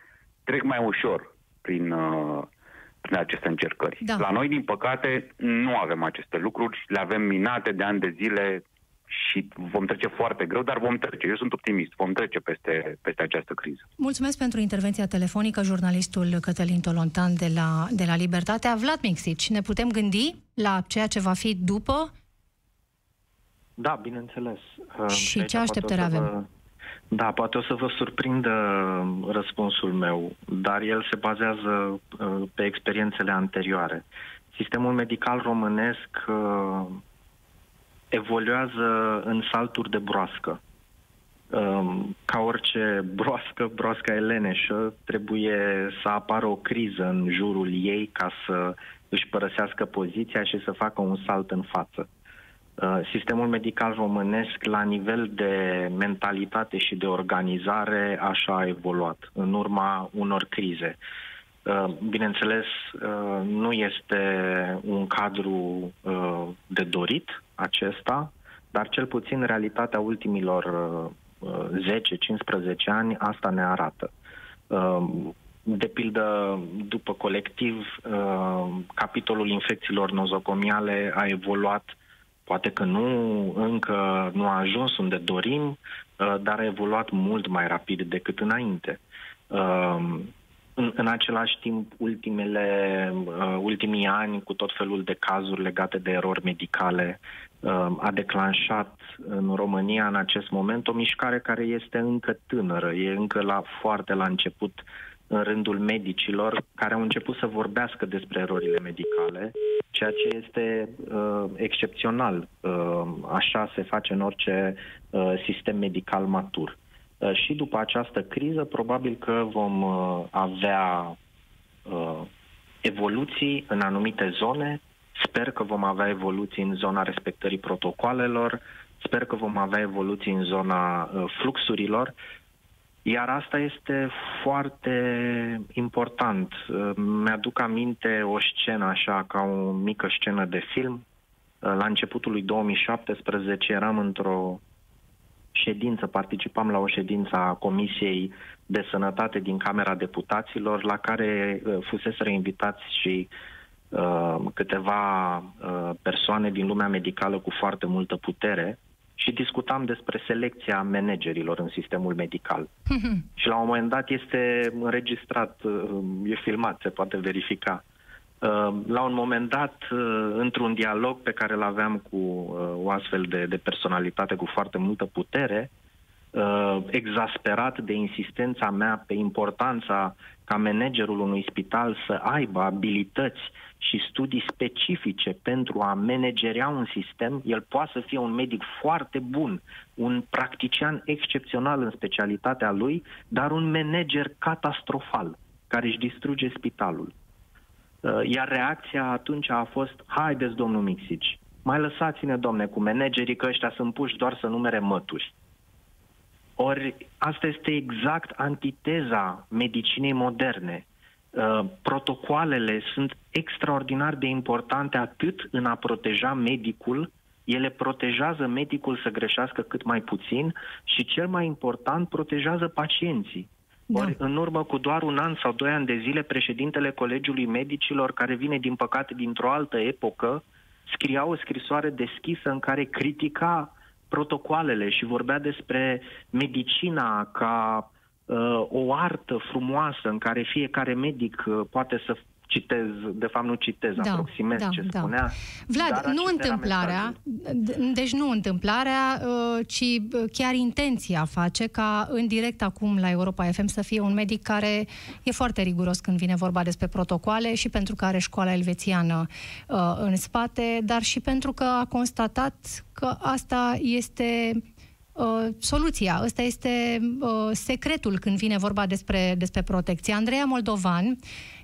trec 0.45 0.63
mai 0.63 0.79
ușor 0.85 1.35
prin, 1.61 1.91
uh, 1.91 2.43
prin 3.13 3.25
aceste 3.25 3.49
încercări. 3.49 3.99
Da. 4.01 4.17
La 4.17 4.31
noi, 4.31 4.49
din 4.49 4.63
păcate, 4.63 5.27
nu 5.37 5.77
avem 5.77 6.03
aceste 6.03 6.39
lucruri, 6.39 6.85
le 6.89 7.01
avem 7.01 7.23
minate 7.23 7.73
de 7.73 7.85
ani 7.85 8.01
de 8.01 8.15
zile 8.17 8.63
și 9.07 9.49
vom 9.55 9.87
trece 9.87 10.07
foarte 10.07 10.47
greu, 10.47 10.63
dar 10.63 10.79
vom 10.79 10.99
trece. 10.99 11.27
Eu 11.27 11.37
sunt 11.37 11.53
optimist, 11.53 11.93
vom 11.97 12.13
trece 12.13 12.39
peste, 12.39 12.99
peste 13.03 13.23
această 13.23 13.55
criză. 13.55 13.89
Mulțumesc 13.97 14.39
pentru 14.39 14.61
intervenția 14.61 15.07
telefonică, 15.07 15.63
jurnalistul 15.63 16.27
Cătălin 16.41 16.81
Tolontan 16.81 17.35
de 17.37 17.51
la, 17.55 17.87
de 17.91 18.05
la 18.05 18.17
Libertatea. 18.17 18.75
Vlad 18.75 18.99
Mixici, 19.03 19.51
ne 19.51 19.61
putem 19.61 19.89
gândi 19.89 20.35
la 20.55 20.81
ceea 20.87 21.07
ce 21.07 21.21
va 21.21 21.33
fi 21.33 21.55
după? 21.55 22.13
Da, 23.75 23.99
bineînțeles. 24.03 24.59
Și 25.09 25.45
ce 25.45 25.59
așteptări 25.59 26.01
avem? 26.01 26.23
Vă 26.23 26.45
da, 27.15 27.33
poate 27.33 27.59
o 27.59 27.63
să 27.63 27.75
vă 27.75 27.89
surprindă 27.97 28.53
răspunsul 29.29 29.93
meu, 29.93 30.37
dar 30.49 30.83
el 30.83 31.07
se 31.11 31.17
bazează 31.17 32.01
uh, 32.19 32.49
pe 32.55 32.65
experiențele 32.65 33.31
anterioare. 33.33 34.05
Sistemul 34.57 34.93
medical 34.93 35.41
românesc 35.43 36.09
uh, 36.29 36.87
evoluează 38.09 39.21
în 39.25 39.43
salturi 39.53 39.91
de 39.91 39.99
broască. 39.99 40.61
Um, 41.51 42.17
ca 42.25 42.39
orice 42.39 43.01
broască, 43.21 43.71
broasca 43.75 44.15
e 44.15 44.19
leneșă, 44.19 44.95
trebuie 45.05 45.89
să 46.03 46.09
apară 46.09 46.47
o 46.47 46.57
criză 46.57 47.05
în 47.05 47.31
jurul 47.31 47.69
ei 47.73 48.11
ca 48.13 48.31
să 48.47 48.75
își 49.09 49.29
părăsească 49.29 49.85
poziția 49.85 50.43
și 50.43 50.63
să 50.65 50.71
facă 50.73 51.01
un 51.01 51.17
salt 51.27 51.51
în 51.51 51.63
față. 51.63 52.09
Uh, 52.75 53.01
sistemul 53.13 53.49
medical 53.49 53.95
românesc, 53.95 54.65
la 54.65 54.83
nivel 54.83 55.31
de 55.35 55.91
mentalitate 55.99 56.79
și 56.79 56.95
de 56.95 57.07
organizare, 57.07 58.19
așa 58.21 58.57
a 58.57 58.67
evoluat 58.67 59.31
în 59.33 59.53
urma 59.55 60.11
unor 60.13 60.47
crize. 60.49 60.99
Uh, 61.63 61.85
bineînțeles, 62.09 62.65
uh, 62.93 63.47
nu 63.47 63.73
este 63.73 64.19
un 64.85 65.07
cadru 65.07 65.93
de 66.67 66.83
dorit 66.83 67.43
acesta, 67.55 68.33
dar 68.71 68.89
cel 68.89 69.07
puțin 69.07 69.43
realitatea 69.43 70.01
ultimilor 70.01 70.65
10-15 71.41 72.85
ani 72.87 73.17
asta 73.19 73.51
ne 73.51 73.63
arată. 73.65 74.11
De 75.63 75.87
pildă, 75.87 76.59
după 76.89 77.13
colectiv, 77.13 77.87
capitolul 78.95 79.49
infecțiilor 79.49 80.11
nozocomiale 80.11 81.13
a 81.15 81.25
evoluat 81.27 81.85
Poate 82.45 82.71
că 82.71 82.85
nu 82.85 83.07
încă 83.57 84.31
nu 84.35 84.47
a 84.47 84.59
ajuns 84.59 84.97
unde 84.97 85.17
dorim, 85.17 85.63
uh, 85.63 86.35
dar 86.41 86.59
a 86.59 86.65
evoluat 86.65 87.11
mult 87.11 87.47
mai 87.47 87.67
rapid 87.67 88.03
decât 88.03 88.41
înainte. 88.41 89.01
Uh, 89.47 90.21
în, 90.75 90.93
în 90.95 91.07
același 91.07 91.59
timp, 91.61 91.93
ultimele, 91.97 92.67
uh, 93.25 93.57
ultimii 93.61 94.07
ani, 94.07 94.43
cu 94.43 94.53
tot 94.53 94.71
felul 94.77 95.03
de 95.03 95.17
cazuri 95.19 95.63
legate 95.63 95.99
de 95.99 96.11
erori 96.11 96.45
medicale, 96.45 97.21
a 97.99 98.11
declanșat 98.13 98.99
în 99.29 99.55
România 99.55 100.07
în 100.07 100.15
acest 100.15 100.51
moment 100.51 100.89
o 100.89 100.93
mișcare 100.93 101.39
care 101.39 101.63
este 101.63 101.99
încă 101.99 102.39
tânără, 102.47 102.93
e 102.93 103.11
încă 103.11 103.41
la 103.41 103.63
foarte 103.81 104.15
la 104.15 104.25
început 104.25 104.83
în 105.33 105.43
rândul 105.43 105.79
medicilor 105.79 106.65
care 106.75 106.95
au 106.95 107.03
început 107.03 107.37
să 107.37 107.47
vorbească 107.47 108.07
despre 108.07 108.41
erorile 108.41 108.79
medicale, 108.79 109.53
ceea 109.91 110.11
ce 110.11 110.37
este 110.37 110.89
uh, 111.13 111.45
excepțional. 111.55 112.49
Uh, 112.61 113.03
așa 113.33 113.71
se 113.75 113.83
face 113.83 114.13
în 114.13 114.21
orice 114.21 114.75
uh, 115.11 115.33
sistem 115.45 115.79
medical 115.79 116.25
matur. 116.27 116.79
Uh, 117.19 117.35
și 117.35 117.55
după 117.55 117.79
această 117.79 118.23
criză, 118.23 118.65
probabil 118.65 119.17
că 119.21 119.47
vom 119.51 119.83
uh, 119.83 120.25
avea 120.31 121.17
uh, 121.83 122.21
evoluții 122.81 123.65
în 123.69 123.81
anumite 123.81 124.31
zone. 124.39 124.81
Sper 125.25 125.51
că 125.51 125.63
vom 125.63 125.85
avea 125.85 126.09
evoluții 126.09 126.63
în 126.63 126.75
zona 126.75 127.03
respectării 127.03 127.59
protocoalelor, 127.59 128.61
sper 129.05 129.25
că 129.25 129.37
vom 129.37 129.57
avea 129.57 129.81
evoluții 129.81 130.33
în 130.33 130.45
zona 130.45 131.03
uh, 131.03 131.25
fluxurilor 131.41 132.15
iar 133.03 133.29
asta 133.29 133.59
este 133.59 134.09
foarte 134.43 134.95
important. 135.73 136.53
Mi-aduc 136.97 137.61
aminte 137.61 138.23
o 138.23 138.41
scenă 138.41 138.85
așa, 138.85 139.25
ca 139.29 139.41
o 139.41 139.71
mică 139.71 140.09
scenă 140.19 140.45
de 140.45 140.63
film. 140.73 141.05
La 141.59 141.87
începutul 141.87 142.33
lui 142.33 142.43
2017 142.43 143.73
eram 143.73 143.99
într-o 143.99 144.61
ședință, 145.53 146.07
participam 146.07 146.71
la 146.71 146.79
o 146.79 146.87
ședință 146.87 147.37
a 147.37 147.53
Comisiei 147.53 148.33
de 148.67 148.85
Sănătate 148.91 149.39
din 149.39 149.59
Camera 149.59 149.95
Deputaților, 149.95 150.85
la 150.85 150.97
care 150.97 151.63
uh, 151.65 151.79
fuseseră 151.81 152.29
invitați 152.29 152.83
și 153.01 153.29
uh, 153.89 154.37
câteva 154.55 155.37
uh, 155.37 155.91
persoane 156.03 156.51
din 156.51 156.67
lumea 156.67 156.89
medicală 156.89 157.39
cu 157.39 157.51
foarte 157.59 157.87
multă 157.87 158.17
putere 158.17 158.79
și 159.23 159.33
discutam 159.33 159.85
despre 159.85 160.23
selecția 160.27 160.83
managerilor 160.83 161.59
în 161.59 161.69
sistemul 161.69 162.15
medical. 162.15 162.69
și 163.41 163.47
la 163.47 163.57
un 163.57 163.67
moment 163.67 163.89
dat 163.89 164.11
este 164.11 164.73
înregistrat, 164.81 165.61
uh, 165.63 166.01
e 166.25 166.35
filmat, 166.35 166.81
se 166.83 166.89
poate 166.89 167.17
verifica. 167.17 167.85
Uh, 168.39 168.75
la 168.87 169.03
un 169.03 169.15
moment 169.15 169.49
dat, 169.49 169.77
uh, 169.91 170.35
într-un 170.37 170.75
dialog 170.75 171.19
pe 171.21 171.33
care 171.33 171.55
îl 171.55 171.63
aveam 171.63 172.03
cu 172.11 172.17
o 172.83 172.91
astfel 172.91 173.23
de, 173.23 173.47
de 173.49 173.57
personalitate 173.57 174.35
cu 174.35 174.47
foarte 174.47 174.79
multă 174.79 175.05
putere, 175.05 175.71
exasperat 176.87 177.81
de 177.81 177.93
insistența 177.93 178.71
mea 178.71 179.05
pe 179.07 179.15
importanța 179.15 180.15
ca 180.45 180.57
managerul 180.57 181.21
unui 181.21 181.45
spital 181.49 181.97
să 182.07 182.13
aibă 182.13 182.61
abilități 182.61 183.41
și 183.83 184.07
studii 184.09 184.45
specifice 184.49 185.37
pentru 185.43 185.81
a 185.81 185.95
manageria 185.95 186.69
un 186.69 186.87
sistem, 186.93 187.43
el 187.45 187.61
poate 187.61 187.91
să 187.93 188.01
fie 188.01 188.19
un 188.19 188.33
medic 188.33 188.63
foarte 188.81 189.19
bun, 189.19 189.63
un 189.95 190.25
practician 190.31 191.03
excepțional 191.05 191.83
în 191.83 191.91
specialitatea 191.91 192.71
lui, 192.71 193.03
dar 193.29 193.51
un 193.51 193.71
manager 193.71 194.31
catastrofal, 194.39 195.39
care 195.67 195.87
își 195.87 195.99
distruge 195.99 196.53
spitalul. 196.57 197.13
Uh, 198.01 198.21
iar 198.25 198.49
reacția 198.49 199.05
atunci 199.05 199.51
a 199.51 199.65
fost, 199.65 200.05
haideți 200.07 200.55
domnul 200.55 200.83
Mixici, 200.83 201.39
mai 201.63 201.79
lăsați-ne, 201.79 202.37
domne, 202.37 202.67
cu 202.67 202.83
managerii, 202.83 203.37
că 203.37 203.47
ăștia 203.47 203.73
sunt 203.77 203.95
puși 203.95 204.17
doar 204.17 204.39
să 204.41 204.47
numere 204.47 204.79
mături. 204.79 205.35
Ori 206.55 206.95
asta 207.19 207.47
este 207.47 207.71
exact 207.71 208.31
antiteza 208.31 209.47
medicinei 209.51 210.13
moderne. 210.13 210.87
Uh, 211.33 211.65
protocoalele 211.83 212.81
sunt 212.95 213.17
extraordinar 213.31 214.15
de 214.15 214.27
importante 214.27 214.97
atât 214.97 215.49
în 215.51 215.67
a 215.67 215.75
proteja 215.75 216.35
medicul, 216.35 217.11
ele 217.45 217.69
protejează 217.69 218.47
medicul 218.47 219.01
să 219.03 219.09
greșească 219.09 219.63
cât 219.63 219.83
mai 219.83 220.01
puțin 220.01 220.55
și, 220.85 221.05
cel 221.05 221.29
mai 221.29 221.47
important, 221.47 222.09
protejează 222.09 222.69
pacienții. 222.69 223.49
Da. 223.87 224.01
Ori, 224.01 224.15
în 224.19 224.37
urmă 224.37 224.65
cu 224.65 224.79
doar 224.79 225.03
un 225.03 225.19
an 225.19 225.37
sau 225.43 225.53
doi 225.53 225.71
ani 225.71 225.87
de 225.87 225.99
zile, 226.03 226.23
președintele 226.23 226.91
Colegiului 226.91 227.47
Medicilor, 227.47 228.13
care 228.13 228.35
vine, 228.35 228.59
din 228.59 228.75
păcate, 228.75 229.15
dintr-o 229.15 229.51
altă 229.51 229.79
epocă, 229.79 230.45
scria 230.93 231.25
o 231.27 231.37
scrisoare 231.37 231.91
deschisă 231.91 232.51
în 232.51 232.59
care 232.59 232.85
critica 232.85 233.77
protocoalele 234.09 234.91
și 234.91 235.05
vorbea 235.05 235.39
despre 235.39 236.03
medicina 236.31 237.25
ca 237.25 237.91
uh, 237.91 237.92
o 238.69 238.95
artă 238.95 239.39
frumoasă 239.51 240.09
în 240.09 240.19
care 240.19 240.43
fiecare 240.53 240.95
medic 240.95 241.45
uh, 241.47 241.61
poate 241.71 242.03
să 242.07 242.17
citez, 242.53 242.87
de 243.15 243.27
fapt 243.27 243.47
nu 243.47 243.55
citez, 243.55 243.95
da, 243.95 244.11
aproximez 244.11 244.61
da, 244.61 244.69
ce 244.69 244.83
da. 244.91 244.99
spunea. 244.99 245.31
Vlad, 245.67 246.05
nu 246.05 246.23
întâmplarea, 246.31 247.15
deci 247.95 248.13
nu 248.13 248.31
întâmplarea, 248.31 249.21
uh, 249.21 249.67
ci 249.67 249.81
uh, 249.81 250.23
chiar 250.33 250.55
intenția 250.55 251.25
face 251.25 251.67
ca 251.67 252.09
în 252.11 252.27
direct 252.27 252.63
acum 252.63 252.99
la 252.99 253.11
Europa 253.11 253.45
FM 253.45 253.67
să 253.67 253.83
fie 253.83 254.01
un 254.01 254.13
medic 254.13 254.43
care 254.43 254.87
e 255.23 255.31
foarte 255.31 255.63
riguros 255.63 256.01
când 256.01 256.17
vine 256.17 256.35
vorba 256.35 256.63
despre 256.63 256.87
protocoale 256.87 257.55
și 257.55 257.69
pentru 257.69 257.95
că 257.95 258.05
are 258.05 258.19
școala 258.19 258.53
elvețiană 258.53 259.27
uh, 259.69 259.79
în 259.97 260.17
spate, 260.17 260.81
dar 260.85 261.03
și 261.03 261.21
pentru 261.21 261.53
că 261.53 261.65
a 261.65 261.85
constatat 261.89 262.85
că 262.93 263.17
asta 263.21 263.79
este 263.81 264.63
Uh, 265.13 265.49
soluția. 265.59 266.21
Ăsta 266.25 266.43
este 266.43 267.01
uh, 267.21 267.29
secretul 267.53 268.19
când 268.19 268.37
vine 268.37 268.59
vorba 268.59 268.87
despre, 268.87 269.35
despre 269.39 269.63
protecție. 269.63 270.15
Andreea 270.15 270.45
Moldovan 270.45 271.19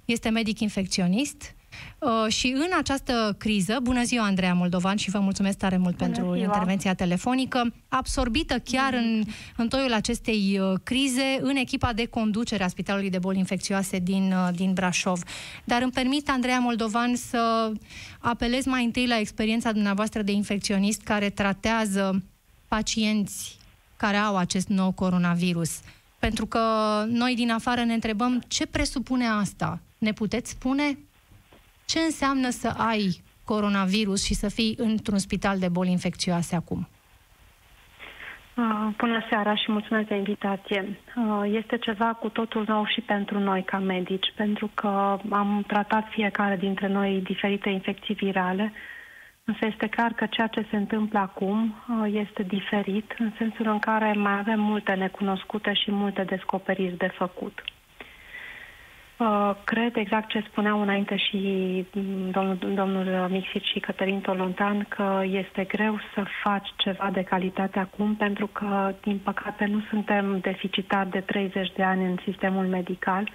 este 0.05 0.29
medic 0.29 0.61
infecționist 0.61 1.55
uh, 1.99 2.33
și 2.33 2.53
în 2.57 2.71
această 2.79 3.35
criză, 3.39 3.79
bună 3.83 4.03
ziua 4.03 4.25
Andreea 4.25 4.55
Moldovan 4.55 4.97
și 4.97 5.11
vă 5.11 5.19
mulțumesc 5.19 5.59
tare 5.59 5.77
mult 5.77 5.97
bună 5.97 6.11
pentru 6.11 6.25
ziua. 6.25 6.45
intervenția 6.45 6.95
telefonică, 6.95 7.75
absorbită 7.89 8.59
chiar 8.59 8.93
în, 8.95 9.23
în 9.57 9.69
toiul 9.69 9.93
acestei 9.93 10.59
uh, 10.61 10.79
crize 10.83 11.39
în 11.41 11.57
echipa 11.57 11.93
de 11.93 12.07
conducere 12.07 12.65
a 12.65 12.69
Spitalului 12.69 13.11
de 13.11 13.19
Boli 13.19 13.39
Infecțioase 13.39 13.99
din, 13.99 14.33
uh, 14.33 14.55
din 14.55 14.73
Brașov. 14.73 15.23
Dar 15.65 15.83
îmi 15.83 15.93
permit, 15.93 16.29
Andreea 16.29 16.59
Moldovan, 16.59 17.17
să 17.17 17.73
apelez 18.19 18.65
mai 18.65 18.85
întâi 18.85 19.07
la 19.07 19.19
experiența 19.19 19.73
dumneavoastră 19.73 20.23
de 20.23 20.33
infecționist 20.33 21.01
care 21.01 21.31
tratează 21.31 22.23
pacienți 22.69 23.59
care 23.97 24.17
au 24.17 24.37
acest 24.37 24.69
nou 24.69 24.93
coronavirus. 24.93 25.81
Pentru 26.19 26.47
că 26.47 26.61
noi 27.09 27.35
din 27.35 27.51
afară 27.51 27.85
ne 27.85 27.93
întrebăm 27.93 28.43
ce 28.49 28.67
presupune 28.67 29.27
asta. 29.27 29.81
Ne 29.99 30.13
puteți 30.13 30.51
spune 30.51 30.99
ce 31.85 31.99
înseamnă 31.99 32.51
să 32.51 32.69
ai 32.69 33.23
coronavirus 33.45 34.25
și 34.25 34.35
să 34.35 34.49
fii 34.49 34.75
într-un 34.79 35.19
spital 35.19 35.59
de 35.59 35.69
boli 35.69 35.91
infecțioase 35.91 36.57
acum? 36.57 36.89
Ah, 38.55 38.89
bună 38.97 39.25
seara 39.29 39.55
și 39.55 39.73
mulțumesc 39.73 40.09
de 40.09 40.15
invitație. 40.15 40.99
Ah, 41.15 41.51
este 41.53 41.79
ceva 41.79 42.05
cu 42.05 42.29
totul 42.29 42.65
nou 42.69 42.87
și 42.87 43.01
pentru 43.01 43.39
noi 43.39 43.63
ca 43.63 43.79
medici, 43.79 44.33
pentru 44.37 44.71
că 44.75 45.19
am 45.31 45.65
tratat 45.67 46.09
fiecare 46.11 46.57
dintre 46.57 46.89
noi 46.89 47.21
diferite 47.25 47.69
infecții 47.69 48.15
virale, 48.15 48.73
însă 49.49 49.67
este 49.67 49.87
clar 49.87 50.13
că 50.13 50.27
ceea 50.27 50.47
ce 50.47 50.67
se 50.71 50.77
întâmplă 50.77 51.19
acum 51.19 51.75
ah, 51.89 52.13
este 52.13 52.43
diferit, 52.43 53.15
în 53.19 53.31
sensul 53.39 53.67
în 53.67 53.79
care 53.79 54.13
mai 54.13 54.39
avem 54.39 54.61
multe 54.61 54.93
necunoscute 54.93 55.73
și 55.73 55.91
multe 55.91 56.23
descoperiri 56.23 56.97
de 56.97 57.07
făcut. 57.15 57.63
Uh, 59.17 59.51
cred 59.65 59.97
exact 59.97 60.29
ce 60.29 60.41
spuneau 60.51 60.81
înainte 60.83 61.17
și 61.17 61.39
domnul, 62.31 62.59
domnul 62.75 63.29
Mixit 63.31 63.63
și 63.63 63.79
Cătălin 63.81 64.21
Tolontan 64.21 64.87
că 64.89 65.23
este 65.25 65.65
greu 65.65 65.99
să 66.15 66.25
faci 66.43 66.69
ceva 66.77 67.11
de 67.13 67.23
calitate 67.23 67.79
acum 67.79 68.15
pentru 68.15 68.47
că, 68.47 68.95
din 69.03 69.19
păcate, 69.19 69.65
nu 69.65 69.81
suntem 69.91 70.39
deficitari 70.41 71.11
de 71.11 71.21
30 71.21 71.73
de 71.77 71.83
ani 71.83 72.05
în 72.05 72.17
sistemul 72.25 72.67
medical, 72.67 73.31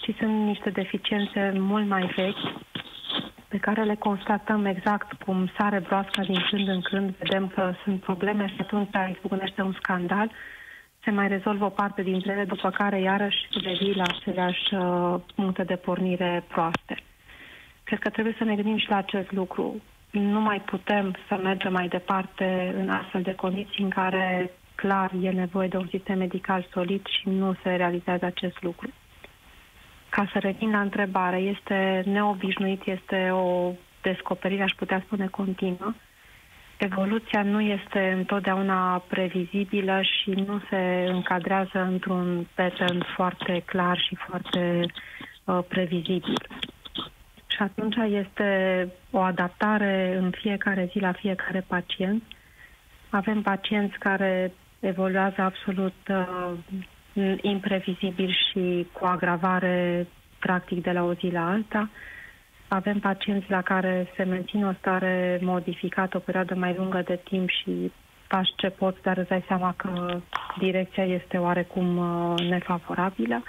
ci 0.00 0.14
sunt 0.18 0.44
niște 0.46 0.70
deficiențe 0.70 1.52
mult 1.58 1.86
mai 1.88 2.12
vechi 2.16 2.62
pe 3.54 3.60
care 3.60 3.82
le 3.82 3.94
constatăm 3.94 4.64
exact 4.64 5.12
cum 5.12 5.50
sare 5.58 5.78
broasca 5.78 6.22
din 6.22 6.40
când 6.50 6.68
în 6.68 6.80
când, 6.80 7.14
vedem 7.16 7.48
că 7.48 7.72
sunt 7.84 8.00
probleme 8.00 8.46
și 8.46 8.60
atunci 8.60 8.88
izbucnește 9.10 9.62
un 9.62 9.72
scandal 9.72 10.30
se 11.04 11.10
mai 11.10 11.28
rezolvă 11.28 11.64
o 11.64 11.68
parte 11.68 12.02
dintre 12.02 12.32
ele, 12.32 12.44
după 12.44 12.70
care 12.70 13.00
iarăși 13.00 13.46
revii 13.64 13.94
la 13.94 14.02
aceleași 14.02 14.74
uh, 14.74 15.20
puncte 15.34 15.62
de 15.62 15.74
pornire 15.76 16.44
proaste. 16.48 16.96
Cred 17.84 17.98
că 17.98 18.10
trebuie 18.10 18.34
să 18.38 18.44
ne 18.44 18.54
gândim 18.54 18.78
și 18.78 18.88
la 18.88 18.96
acest 18.96 19.32
lucru. 19.32 19.82
Nu 20.10 20.40
mai 20.40 20.60
putem 20.60 21.14
să 21.28 21.38
mergem 21.42 21.72
mai 21.72 21.88
departe 21.88 22.74
în 22.76 22.88
astfel 22.90 23.22
de 23.22 23.34
condiții 23.34 23.82
în 23.84 23.90
care 23.90 24.50
clar 24.74 25.10
e 25.20 25.30
nevoie 25.30 25.68
de 25.68 25.76
un 25.76 25.88
sistem 25.90 26.18
medical 26.18 26.66
solid 26.72 27.06
și 27.06 27.28
nu 27.28 27.54
se 27.62 27.70
realizează 27.74 28.24
acest 28.24 28.62
lucru. 28.62 28.88
Ca 30.16 30.28
să 30.32 30.38
revin 30.38 30.70
la 30.70 30.80
întrebare, 30.80 31.36
este 31.36 32.02
neobișnuit, 32.06 32.82
este 32.86 33.30
o 33.30 33.72
descoperire, 34.02 34.62
aș 34.62 34.72
putea 34.72 35.02
spune, 35.06 35.26
continuă 35.26 35.94
Evoluția 36.78 37.42
nu 37.42 37.60
este 37.60 38.12
întotdeauna 38.16 38.98
previzibilă 39.08 40.00
și 40.02 40.30
nu 40.30 40.60
se 40.70 41.04
încadrează 41.08 41.78
într-un 41.90 42.46
pattern 42.54 43.02
foarte 43.14 43.62
clar 43.66 43.98
și 43.98 44.14
foarte 44.14 44.86
uh, 45.44 45.58
previzibil. 45.68 46.34
Și 47.46 47.58
atunci 47.58 47.96
este 47.96 48.88
o 49.10 49.18
adaptare 49.18 50.16
în 50.20 50.30
fiecare 50.30 50.88
zi 50.92 50.98
la 50.98 51.12
fiecare 51.12 51.64
pacient. 51.66 52.22
Avem 53.10 53.42
pacienți 53.42 53.98
care 53.98 54.52
evoluează 54.80 55.40
absolut 55.40 55.94
uh, 56.08 56.52
imprevizibil 57.40 58.34
și 58.50 58.86
cu 58.92 59.04
agravare 59.04 60.06
practic 60.38 60.82
de 60.82 60.90
la 60.92 61.02
o 61.02 61.12
zi 61.14 61.26
la 61.32 61.48
alta. 61.50 61.90
Avem 62.68 62.98
pacienți 62.98 63.50
la 63.50 63.62
care 63.62 64.06
se 64.16 64.22
menține 64.22 64.66
o 64.66 64.72
stare 64.72 65.38
modificată 65.42 66.16
o 66.16 66.20
perioadă 66.20 66.54
mai 66.54 66.74
lungă 66.76 67.02
de 67.06 67.20
timp 67.24 67.48
și 67.48 67.92
faci 68.26 68.48
ce 68.56 68.68
poți, 68.70 69.02
dar 69.02 69.16
îți 69.16 69.28
dai 69.28 69.44
seama 69.46 69.74
că 69.76 70.20
direcția 70.58 71.04
este 71.04 71.36
oarecum 71.38 71.96
uh, 71.96 72.38
nefavorabilă. 72.48 73.42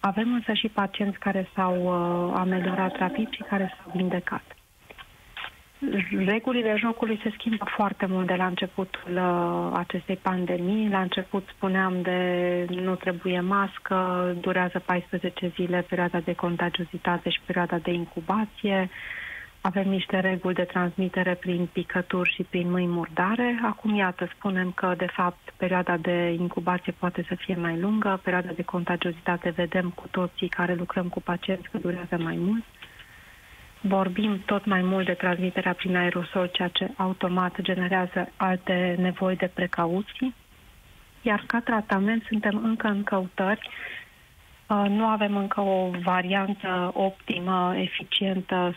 Avem 0.00 0.32
însă 0.32 0.52
și 0.52 0.68
pacienți 0.68 1.18
care 1.18 1.48
s-au 1.54 1.76
uh, 1.84 2.32
ameliorat 2.36 2.96
rapid 2.96 3.30
și 3.30 3.42
care 3.42 3.74
s-au 3.76 3.92
vindecat. 3.94 4.57
Regulile 6.26 6.74
jocului 6.76 7.20
se 7.22 7.30
schimbă 7.38 7.64
foarte 7.76 8.06
mult 8.06 8.26
de 8.26 8.34
la 8.34 8.46
începutul 8.46 9.12
uh, 9.16 9.70
acestei 9.78 10.16
pandemii. 10.16 10.88
La 10.88 11.00
început 11.00 11.48
spuneam 11.54 12.02
de 12.02 12.66
nu 12.70 12.94
trebuie 12.94 13.40
mască, 13.40 13.96
durează 14.40 14.78
14 14.78 15.52
zile 15.54 15.84
perioada 15.88 16.20
de 16.20 16.32
contagiozitate 16.34 17.30
și 17.30 17.40
perioada 17.46 17.78
de 17.78 17.92
incubație. 17.92 18.90
Avem 19.60 19.88
niște 19.88 20.20
reguli 20.20 20.54
de 20.54 20.62
transmitere 20.62 21.34
prin 21.34 21.68
picături 21.72 22.32
și 22.34 22.42
prin 22.42 22.70
mâini 22.70 22.92
murdare. 22.92 23.60
Acum, 23.62 23.94
iată, 23.94 24.28
spunem 24.34 24.70
că, 24.70 24.94
de 24.96 25.06
fapt, 25.12 25.52
perioada 25.56 25.96
de 25.96 26.36
incubație 26.38 26.94
poate 26.98 27.24
să 27.28 27.34
fie 27.34 27.56
mai 27.56 27.78
lungă, 27.78 28.20
perioada 28.22 28.50
de 28.56 28.62
contagiozitate 28.62 29.50
vedem 29.50 29.90
cu 29.90 30.08
toții 30.10 30.48
care 30.48 30.74
lucrăm 30.74 31.08
cu 31.08 31.20
pacienți 31.20 31.68
că 31.70 31.78
durează 31.78 32.16
mai 32.18 32.36
mult. 32.36 32.64
Vorbim 33.80 34.42
tot 34.46 34.64
mai 34.64 34.82
mult 34.82 35.06
de 35.06 35.12
transmiterea 35.12 35.72
prin 35.72 35.96
aerosol, 35.96 36.46
ceea 36.52 36.68
ce 36.68 36.90
automat 36.96 37.60
generează 37.60 38.32
alte 38.36 38.94
nevoi 38.98 39.36
de 39.36 39.50
precauții. 39.54 40.34
Iar 41.22 41.42
ca 41.46 41.60
tratament 41.60 42.22
suntem 42.28 42.60
încă 42.64 42.86
în 42.88 43.02
căutări. 43.02 43.68
Uh, 44.68 44.84
nu 44.88 45.04
avem 45.06 45.36
încă 45.36 45.60
o 45.60 45.90
variantă 46.02 46.90
optimă, 46.94 47.74
eficientă, 47.76 48.76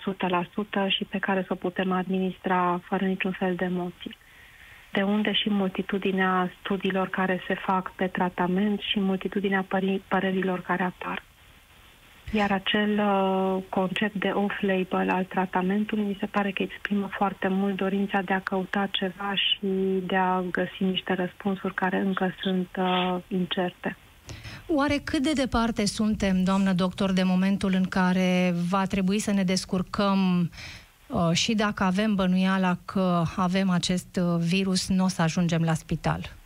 100% 0.88 0.88
și 0.88 1.04
pe 1.04 1.18
care 1.18 1.42
să 1.42 1.54
o 1.54 1.56
putem 1.56 1.92
administra 1.92 2.80
fără 2.84 3.06
niciun 3.06 3.32
fel 3.32 3.56
de 3.56 3.66
emoții. 3.66 4.18
De 4.92 5.02
unde 5.02 5.32
și 5.32 5.50
multitudinea 5.50 6.52
studiilor 6.60 7.08
care 7.10 7.42
se 7.48 7.54
fac 7.54 7.92
pe 7.96 8.08
tratament 8.08 8.80
și 8.80 9.00
multitudinea 9.00 9.66
părerilor 10.08 10.62
care 10.62 10.84
apar. 10.84 11.24
Iar 12.34 12.52
acel 12.52 13.00
uh, 13.00 13.64
concept 13.70 14.16
de 14.16 14.28
off-label 14.28 15.10
al 15.10 15.24
tratamentului 15.24 16.04
mi 16.04 16.18
se 16.20 16.26
pare 16.26 16.52
că 16.52 16.64
exprimă 16.64 17.10
foarte 17.18 17.48
mult 17.48 17.76
dorința 17.76 18.22
de 18.22 18.34
a 18.34 18.40
căuta 18.40 18.88
ceva 18.92 19.34
și 19.36 19.68
de 20.08 20.16
a 20.16 20.44
găsi 20.52 20.84
niște 20.84 21.14
răspunsuri 21.14 21.74
care 21.74 21.98
încă 21.98 22.34
sunt 22.42 22.68
uh, 22.78 23.18
incerte. 23.28 23.98
Oare 24.68 25.02
cât 25.04 25.24
de 25.24 25.32
departe 25.32 25.86
suntem, 25.86 26.44
doamnă 26.44 26.74
doctor, 26.74 27.12
de 27.12 27.24
momentul 27.24 27.74
în 27.74 27.84
care 27.84 28.54
va 28.70 28.86
trebui 28.86 29.20
să 29.20 29.32
ne 29.32 29.44
descurcăm 29.44 30.50
uh, 31.08 31.32
și 31.32 31.54
dacă 31.54 31.84
avem 31.84 32.16
bănuiala 32.16 32.78
că 32.86 33.24
avem 33.36 33.70
acest 33.70 34.20
uh, 34.22 34.40
virus, 34.40 34.90
nu 34.90 35.04
o 35.04 35.08
să 35.08 35.22
ajungem 35.22 35.62
la 35.62 35.74
spital? 35.74 36.41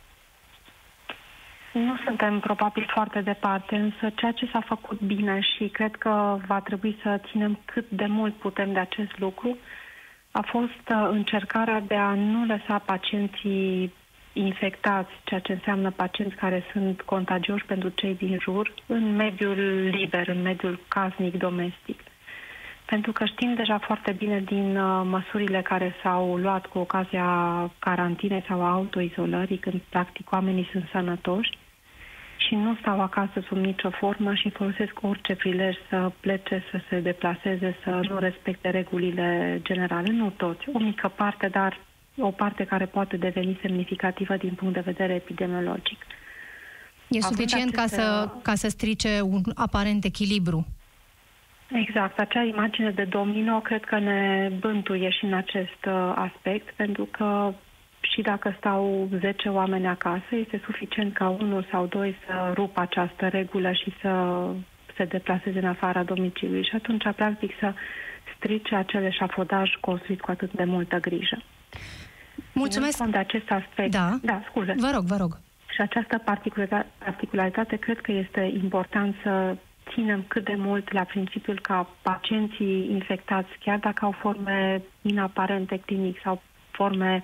Nu 1.84 1.96
suntem 2.04 2.38
probabil 2.40 2.86
foarte 2.92 3.20
departe, 3.20 3.76
însă 3.76 4.10
ceea 4.14 4.32
ce 4.32 4.46
s-a 4.52 4.60
făcut 4.60 5.00
bine 5.00 5.40
și 5.40 5.68
cred 5.68 5.94
că 5.96 6.38
va 6.46 6.60
trebui 6.60 6.98
să 7.02 7.20
ținem 7.30 7.58
cât 7.64 7.90
de 7.90 8.06
mult 8.06 8.34
putem 8.34 8.72
de 8.72 8.78
acest 8.78 9.18
lucru, 9.18 9.58
a 10.30 10.40
fost 10.40 10.88
uh, 10.90 11.08
încercarea 11.10 11.80
de 11.80 11.94
a 11.94 12.14
nu 12.14 12.44
lăsa 12.46 12.78
pacienții 12.78 13.92
infectați, 14.32 15.10
ceea 15.24 15.40
ce 15.40 15.52
înseamnă 15.52 15.90
pacienți 15.90 16.34
care 16.36 16.64
sunt 16.72 17.02
contagioși 17.02 17.64
pentru 17.64 17.88
cei 17.88 18.14
din 18.14 18.38
jur, 18.40 18.72
în 18.86 19.16
mediul 19.16 19.88
liber, 19.90 20.28
în 20.28 20.42
mediul 20.42 20.80
casnic, 20.88 21.36
domestic. 21.38 22.00
Pentru 22.86 23.12
că 23.12 23.24
știm 23.24 23.54
deja 23.54 23.78
foarte 23.78 24.12
bine 24.12 24.40
din 24.40 24.76
uh, 24.76 25.02
măsurile 25.04 25.62
care 25.62 25.94
s-au 26.02 26.36
luat 26.36 26.66
cu 26.66 26.78
ocazia 26.78 27.70
carantinei 27.78 28.44
sau 28.48 28.64
autoizolării, 28.64 29.58
când 29.58 29.80
practic 29.88 30.30
oamenii 30.32 30.68
sunt 30.72 30.88
sănătoși, 30.92 31.50
și 32.36 32.54
nu 32.54 32.76
stau 32.80 33.00
acasă 33.00 33.40
sub 33.46 33.56
nicio 33.56 33.90
formă 33.90 34.34
și 34.34 34.50
folosesc 34.50 34.92
orice 35.02 35.34
prilej 35.34 35.76
să 35.88 36.12
plece, 36.20 36.62
să 36.70 36.80
se 36.88 37.00
deplaseze, 37.00 37.76
să 37.84 38.00
nu 38.08 38.18
respecte 38.18 38.70
regulile 38.70 39.60
generale. 39.62 40.12
Nu 40.12 40.30
toți, 40.30 40.68
o 40.72 40.78
mică 40.78 41.08
parte, 41.08 41.48
dar 41.48 41.80
o 42.18 42.30
parte 42.30 42.64
care 42.64 42.86
poate 42.86 43.16
deveni 43.16 43.58
semnificativă 43.60 44.36
din 44.36 44.54
punct 44.54 44.74
de 44.74 44.80
vedere 44.80 45.14
epidemiologic. 45.14 46.06
E 47.08 47.20
suficient 47.20 47.78
aceste... 47.78 47.96
ca, 47.96 48.02
să, 48.02 48.28
ca 48.42 48.54
să 48.54 48.68
strice 48.68 49.20
un 49.20 49.40
aparent 49.54 50.04
echilibru. 50.04 50.66
Exact. 51.72 52.18
Acea 52.18 52.42
imagine 52.42 52.90
de 52.90 53.04
domino 53.04 53.60
cred 53.60 53.84
că 53.84 53.98
ne 53.98 54.50
bântuie 54.60 55.10
și 55.10 55.24
în 55.24 55.32
acest 55.34 55.84
uh, 55.86 56.12
aspect, 56.14 56.74
pentru 56.74 57.04
că 57.04 57.52
și 58.12 58.20
dacă 58.22 58.54
stau 58.58 59.08
10 59.20 59.48
oameni 59.48 59.86
acasă, 59.86 60.30
este 60.30 60.60
suficient 60.64 61.14
ca 61.14 61.28
unul 61.28 61.66
sau 61.70 61.86
doi 61.86 62.16
să 62.26 62.52
rupă 62.54 62.80
această 62.80 63.28
regulă 63.28 63.72
și 63.72 63.94
să 64.00 64.44
se 64.96 65.04
deplaseze 65.04 65.58
în 65.58 65.66
afara 65.66 66.02
domiciliului 66.02 66.64
și 66.64 66.74
atunci, 66.74 67.04
practic, 67.16 67.52
să 67.58 67.72
strice 68.36 68.74
acel 68.74 69.04
eșafodaj 69.04 69.70
construit 69.80 70.20
cu 70.20 70.30
atât 70.30 70.52
de 70.52 70.64
multă 70.64 70.96
grijă. 71.00 71.42
Mulțumesc! 72.52 73.04
de 73.04 73.18
acest 73.18 73.50
aspect... 73.50 73.90
Da, 73.90 74.18
da 74.22 74.42
scuze. 74.48 74.74
Vă 74.76 74.90
rog, 74.94 75.04
vă 75.04 75.16
rog. 75.16 75.38
Și 75.74 75.80
această 75.80 76.22
particularitate 77.04 77.76
cred 77.76 78.00
că 78.00 78.12
este 78.12 78.50
important 78.62 79.14
să 79.22 79.56
ținem 79.92 80.24
cât 80.28 80.44
de 80.44 80.54
mult 80.56 80.92
la 80.92 81.02
principiul 81.02 81.60
ca 81.60 81.88
pacienții 82.02 82.90
infectați, 82.90 83.48
chiar 83.60 83.78
dacă 83.78 84.04
au 84.04 84.10
forme 84.10 84.82
inaparente 85.02 85.80
clinic 85.86 86.20
sau 86.22 86.42
forme 86.70 87.22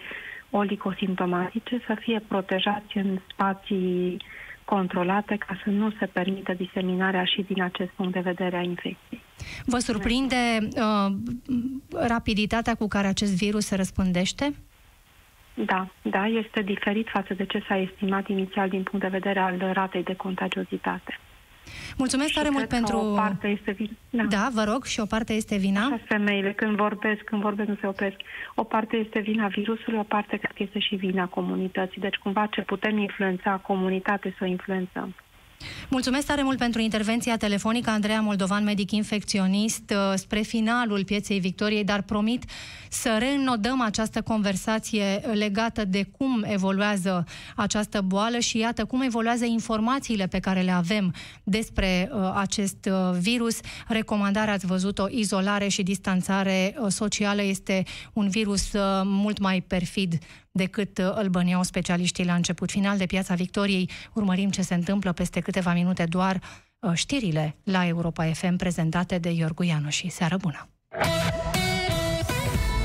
oligosimptomatice 0.55 1.83
să 1.87 1.97
fie 2.01 2.23
protejați 2.29 2.97
în 2.97 3.19
spații 3.33 4.17
controlate 4.65 5.37
ca 5.37 5.61
să 5.65 5.71
nu 5.71 5.91
se 5.99 6.07
permită 6.07 6.53
diseminarea 6.53 7.25
și 7.25 7.43
din 7.43 7.63
acest 7.63 7.91
punct 7.91 8.13
de 8.13 8.21
vedere 8.21 8.57
a 8.57 8.63
infecției. 8.63 9.23
Vă 9.67 9.79
surprinde 9.79 10.59
uh, 10.77 11.13
rapiditatea 12.09 12.75
cu 12.75 12.89
care 12.89 13.07
acest 13.07 13.37
virus 13.37 13.67
se 13.67 13.77
răspândește? 13.77 14.55
Da, 15.55 15.89
da, 16.03 16.27
este 16.27 16.63
diferit 16.63 17.09
față 17.09 17.35
de 17.35 17.45
ce 17.45 17.65
s-a 17.69 17.77
estimat 17.77 18.29
inițial 18.29 18.69
din 18.69 18.83
punct 18.83 19.05
de 19.05 19.17
vedere 19.19 19.39
al 19.39 19.71
ratei 19.73 20.03
de 20.03 20.15
contagiozitate. 20.15 21.19
Mulțumesc 21.97 22.33
tare 22.33 22.49
mult 22.51 22.69
pentru... 22.69 22.97
o 22.97 23.15
parte 23.15 23.49
este 23.49 23.71
vina. 23.71 23.91
Da. 24.11 24.25
da, 24.25 24.49
vă 24.55 24.65
rog, 24.65 24.85
și 24.85 25.01
o 25.01 25.05
parte 25.05 25.33
este 25.33 25.57
vina? 25.57 25.85
Așa 25.85 26.01
femeile, 26.09 26.53
când 26.53 26.77
vorbesc, 26.77 27.21
când 27.21 27.43
vorbesc 27.43 27.69
nu 27.69 27.77
se 27.81 27.87
opresc. 27.87 28.17
O 28.55 28.65
parte 28.65 28.97
este 28.97 29.19
vina 29.19 29.47
virusului, 29.47 29.99
o 29.99 30.03
parte 30.03 30.37
cred 30.37 30.53
că 30.55 30.63
este 30.63 30.79
și 30.79 30.95
vina 30.95 31.27
comunității. 31.27 32.01
Deci 32.01 32.17
cumva 32.17 32.47
ce 32.47 32.61
putem 32.61 32.99
influența 32.99 33.51
comunitate 33.51 34.35
să 34.39 34.45
o 34.45 34.47
influențăm. 34.47 35.15
Mulțumesc 35.89 36.27
tare 36.27 36.43
mult 36.43 36.59
pentru 36.59 36.81
intervenția 36.81 37.37
telefonică, 37.37 37.91
Andreea 37.91 38.21
Moldovan, 38.21 38.65
medic 38.65 38.91
infecționist, 38.91 39.91
uh, 39.91 40.13
spre 40.15 40.41
finalul 40.41 41.05
pieței 41.05 41.39
Victoriei, 41.39 41.85
dar 41.85 42.03
promit 42.03 42.45
să 42.89 43.17
reînnodăm 43.19 43.81
această 43.81 44.23
conversație 44.23 45.21
legată 45.33 45.85
de 45.85 46.09
cum 46.19 46.45
evoluează 46.47 47.25
această 47.57 48.01
boală 48.01 48.39
și 48.39 48.59
iată 48.59 48.85
cum 48.85 49.01
evoluează 49.01 49.45
informațiile 49.45 50.27
pe 50.27 50.39
care 50.39 50.61
le 50.61 50.71
avem 50.71 51.15
despre 51.45 52.11
uh, 52.13 52.33
acest 52.35 52.89
uh, 52.91 53.19
virus. 53.19 53.61
Recomandarea, 53.89 54.53
ați 54.53 54.67
văzut-o, 54.67 55.07
izolare 55.09 55.69
și 55.69 55.83
distanțare 55.83 56.75
uh, 56.79 56.87
socială 56.89 57.43
este 57.43 57.83
un 58.13 58.29
virus 58.29 58.73
uh, 58.73 58.81
mult 59.05 59.39
mai 59.39 59.61
perfid 59.61 60.19
decât 60.53 60.99
uh, 60.99 61.13
îl 61.15 61.29
băneau 61.29 61.63
specialiștii 61.63 62.25
la 62.25 62.35
început. 62.35 62.71
Final 62.71 62.97
de 62.99 63.07
Piața 63.07 63.35
Victoriei, 63.35 63.91
urmărim 64.13 64.51
ce 64.51 64.63
se 64.63 64.75
întâmplă 64.75 65.13
peste 65.13 65.41
câteva 65.41 65.73
minute 65.73 66.05
doar 66.05 66.41
uh, 66.79 66.93
știrile 66.95 67.57
la 67.65 67.87
Europa 67.87 68.25
FM 68.25 68.57
prezentate 68.57 69.19
de 69.19 69.31
Iorgu 69.31 69.65
și 69.89 70.09
Seară 70.09 70.37
bună! 70.37 70.69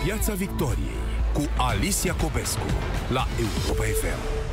Piața 0.03 0.34
Victoriei 0.34 1.05
cu 1.34 1.41
Alicia 1.57 2.13
Cobescu 2.13 2.65
la 3.09 3.28
Europa 3.39 3.84
FM. 3.84 4.46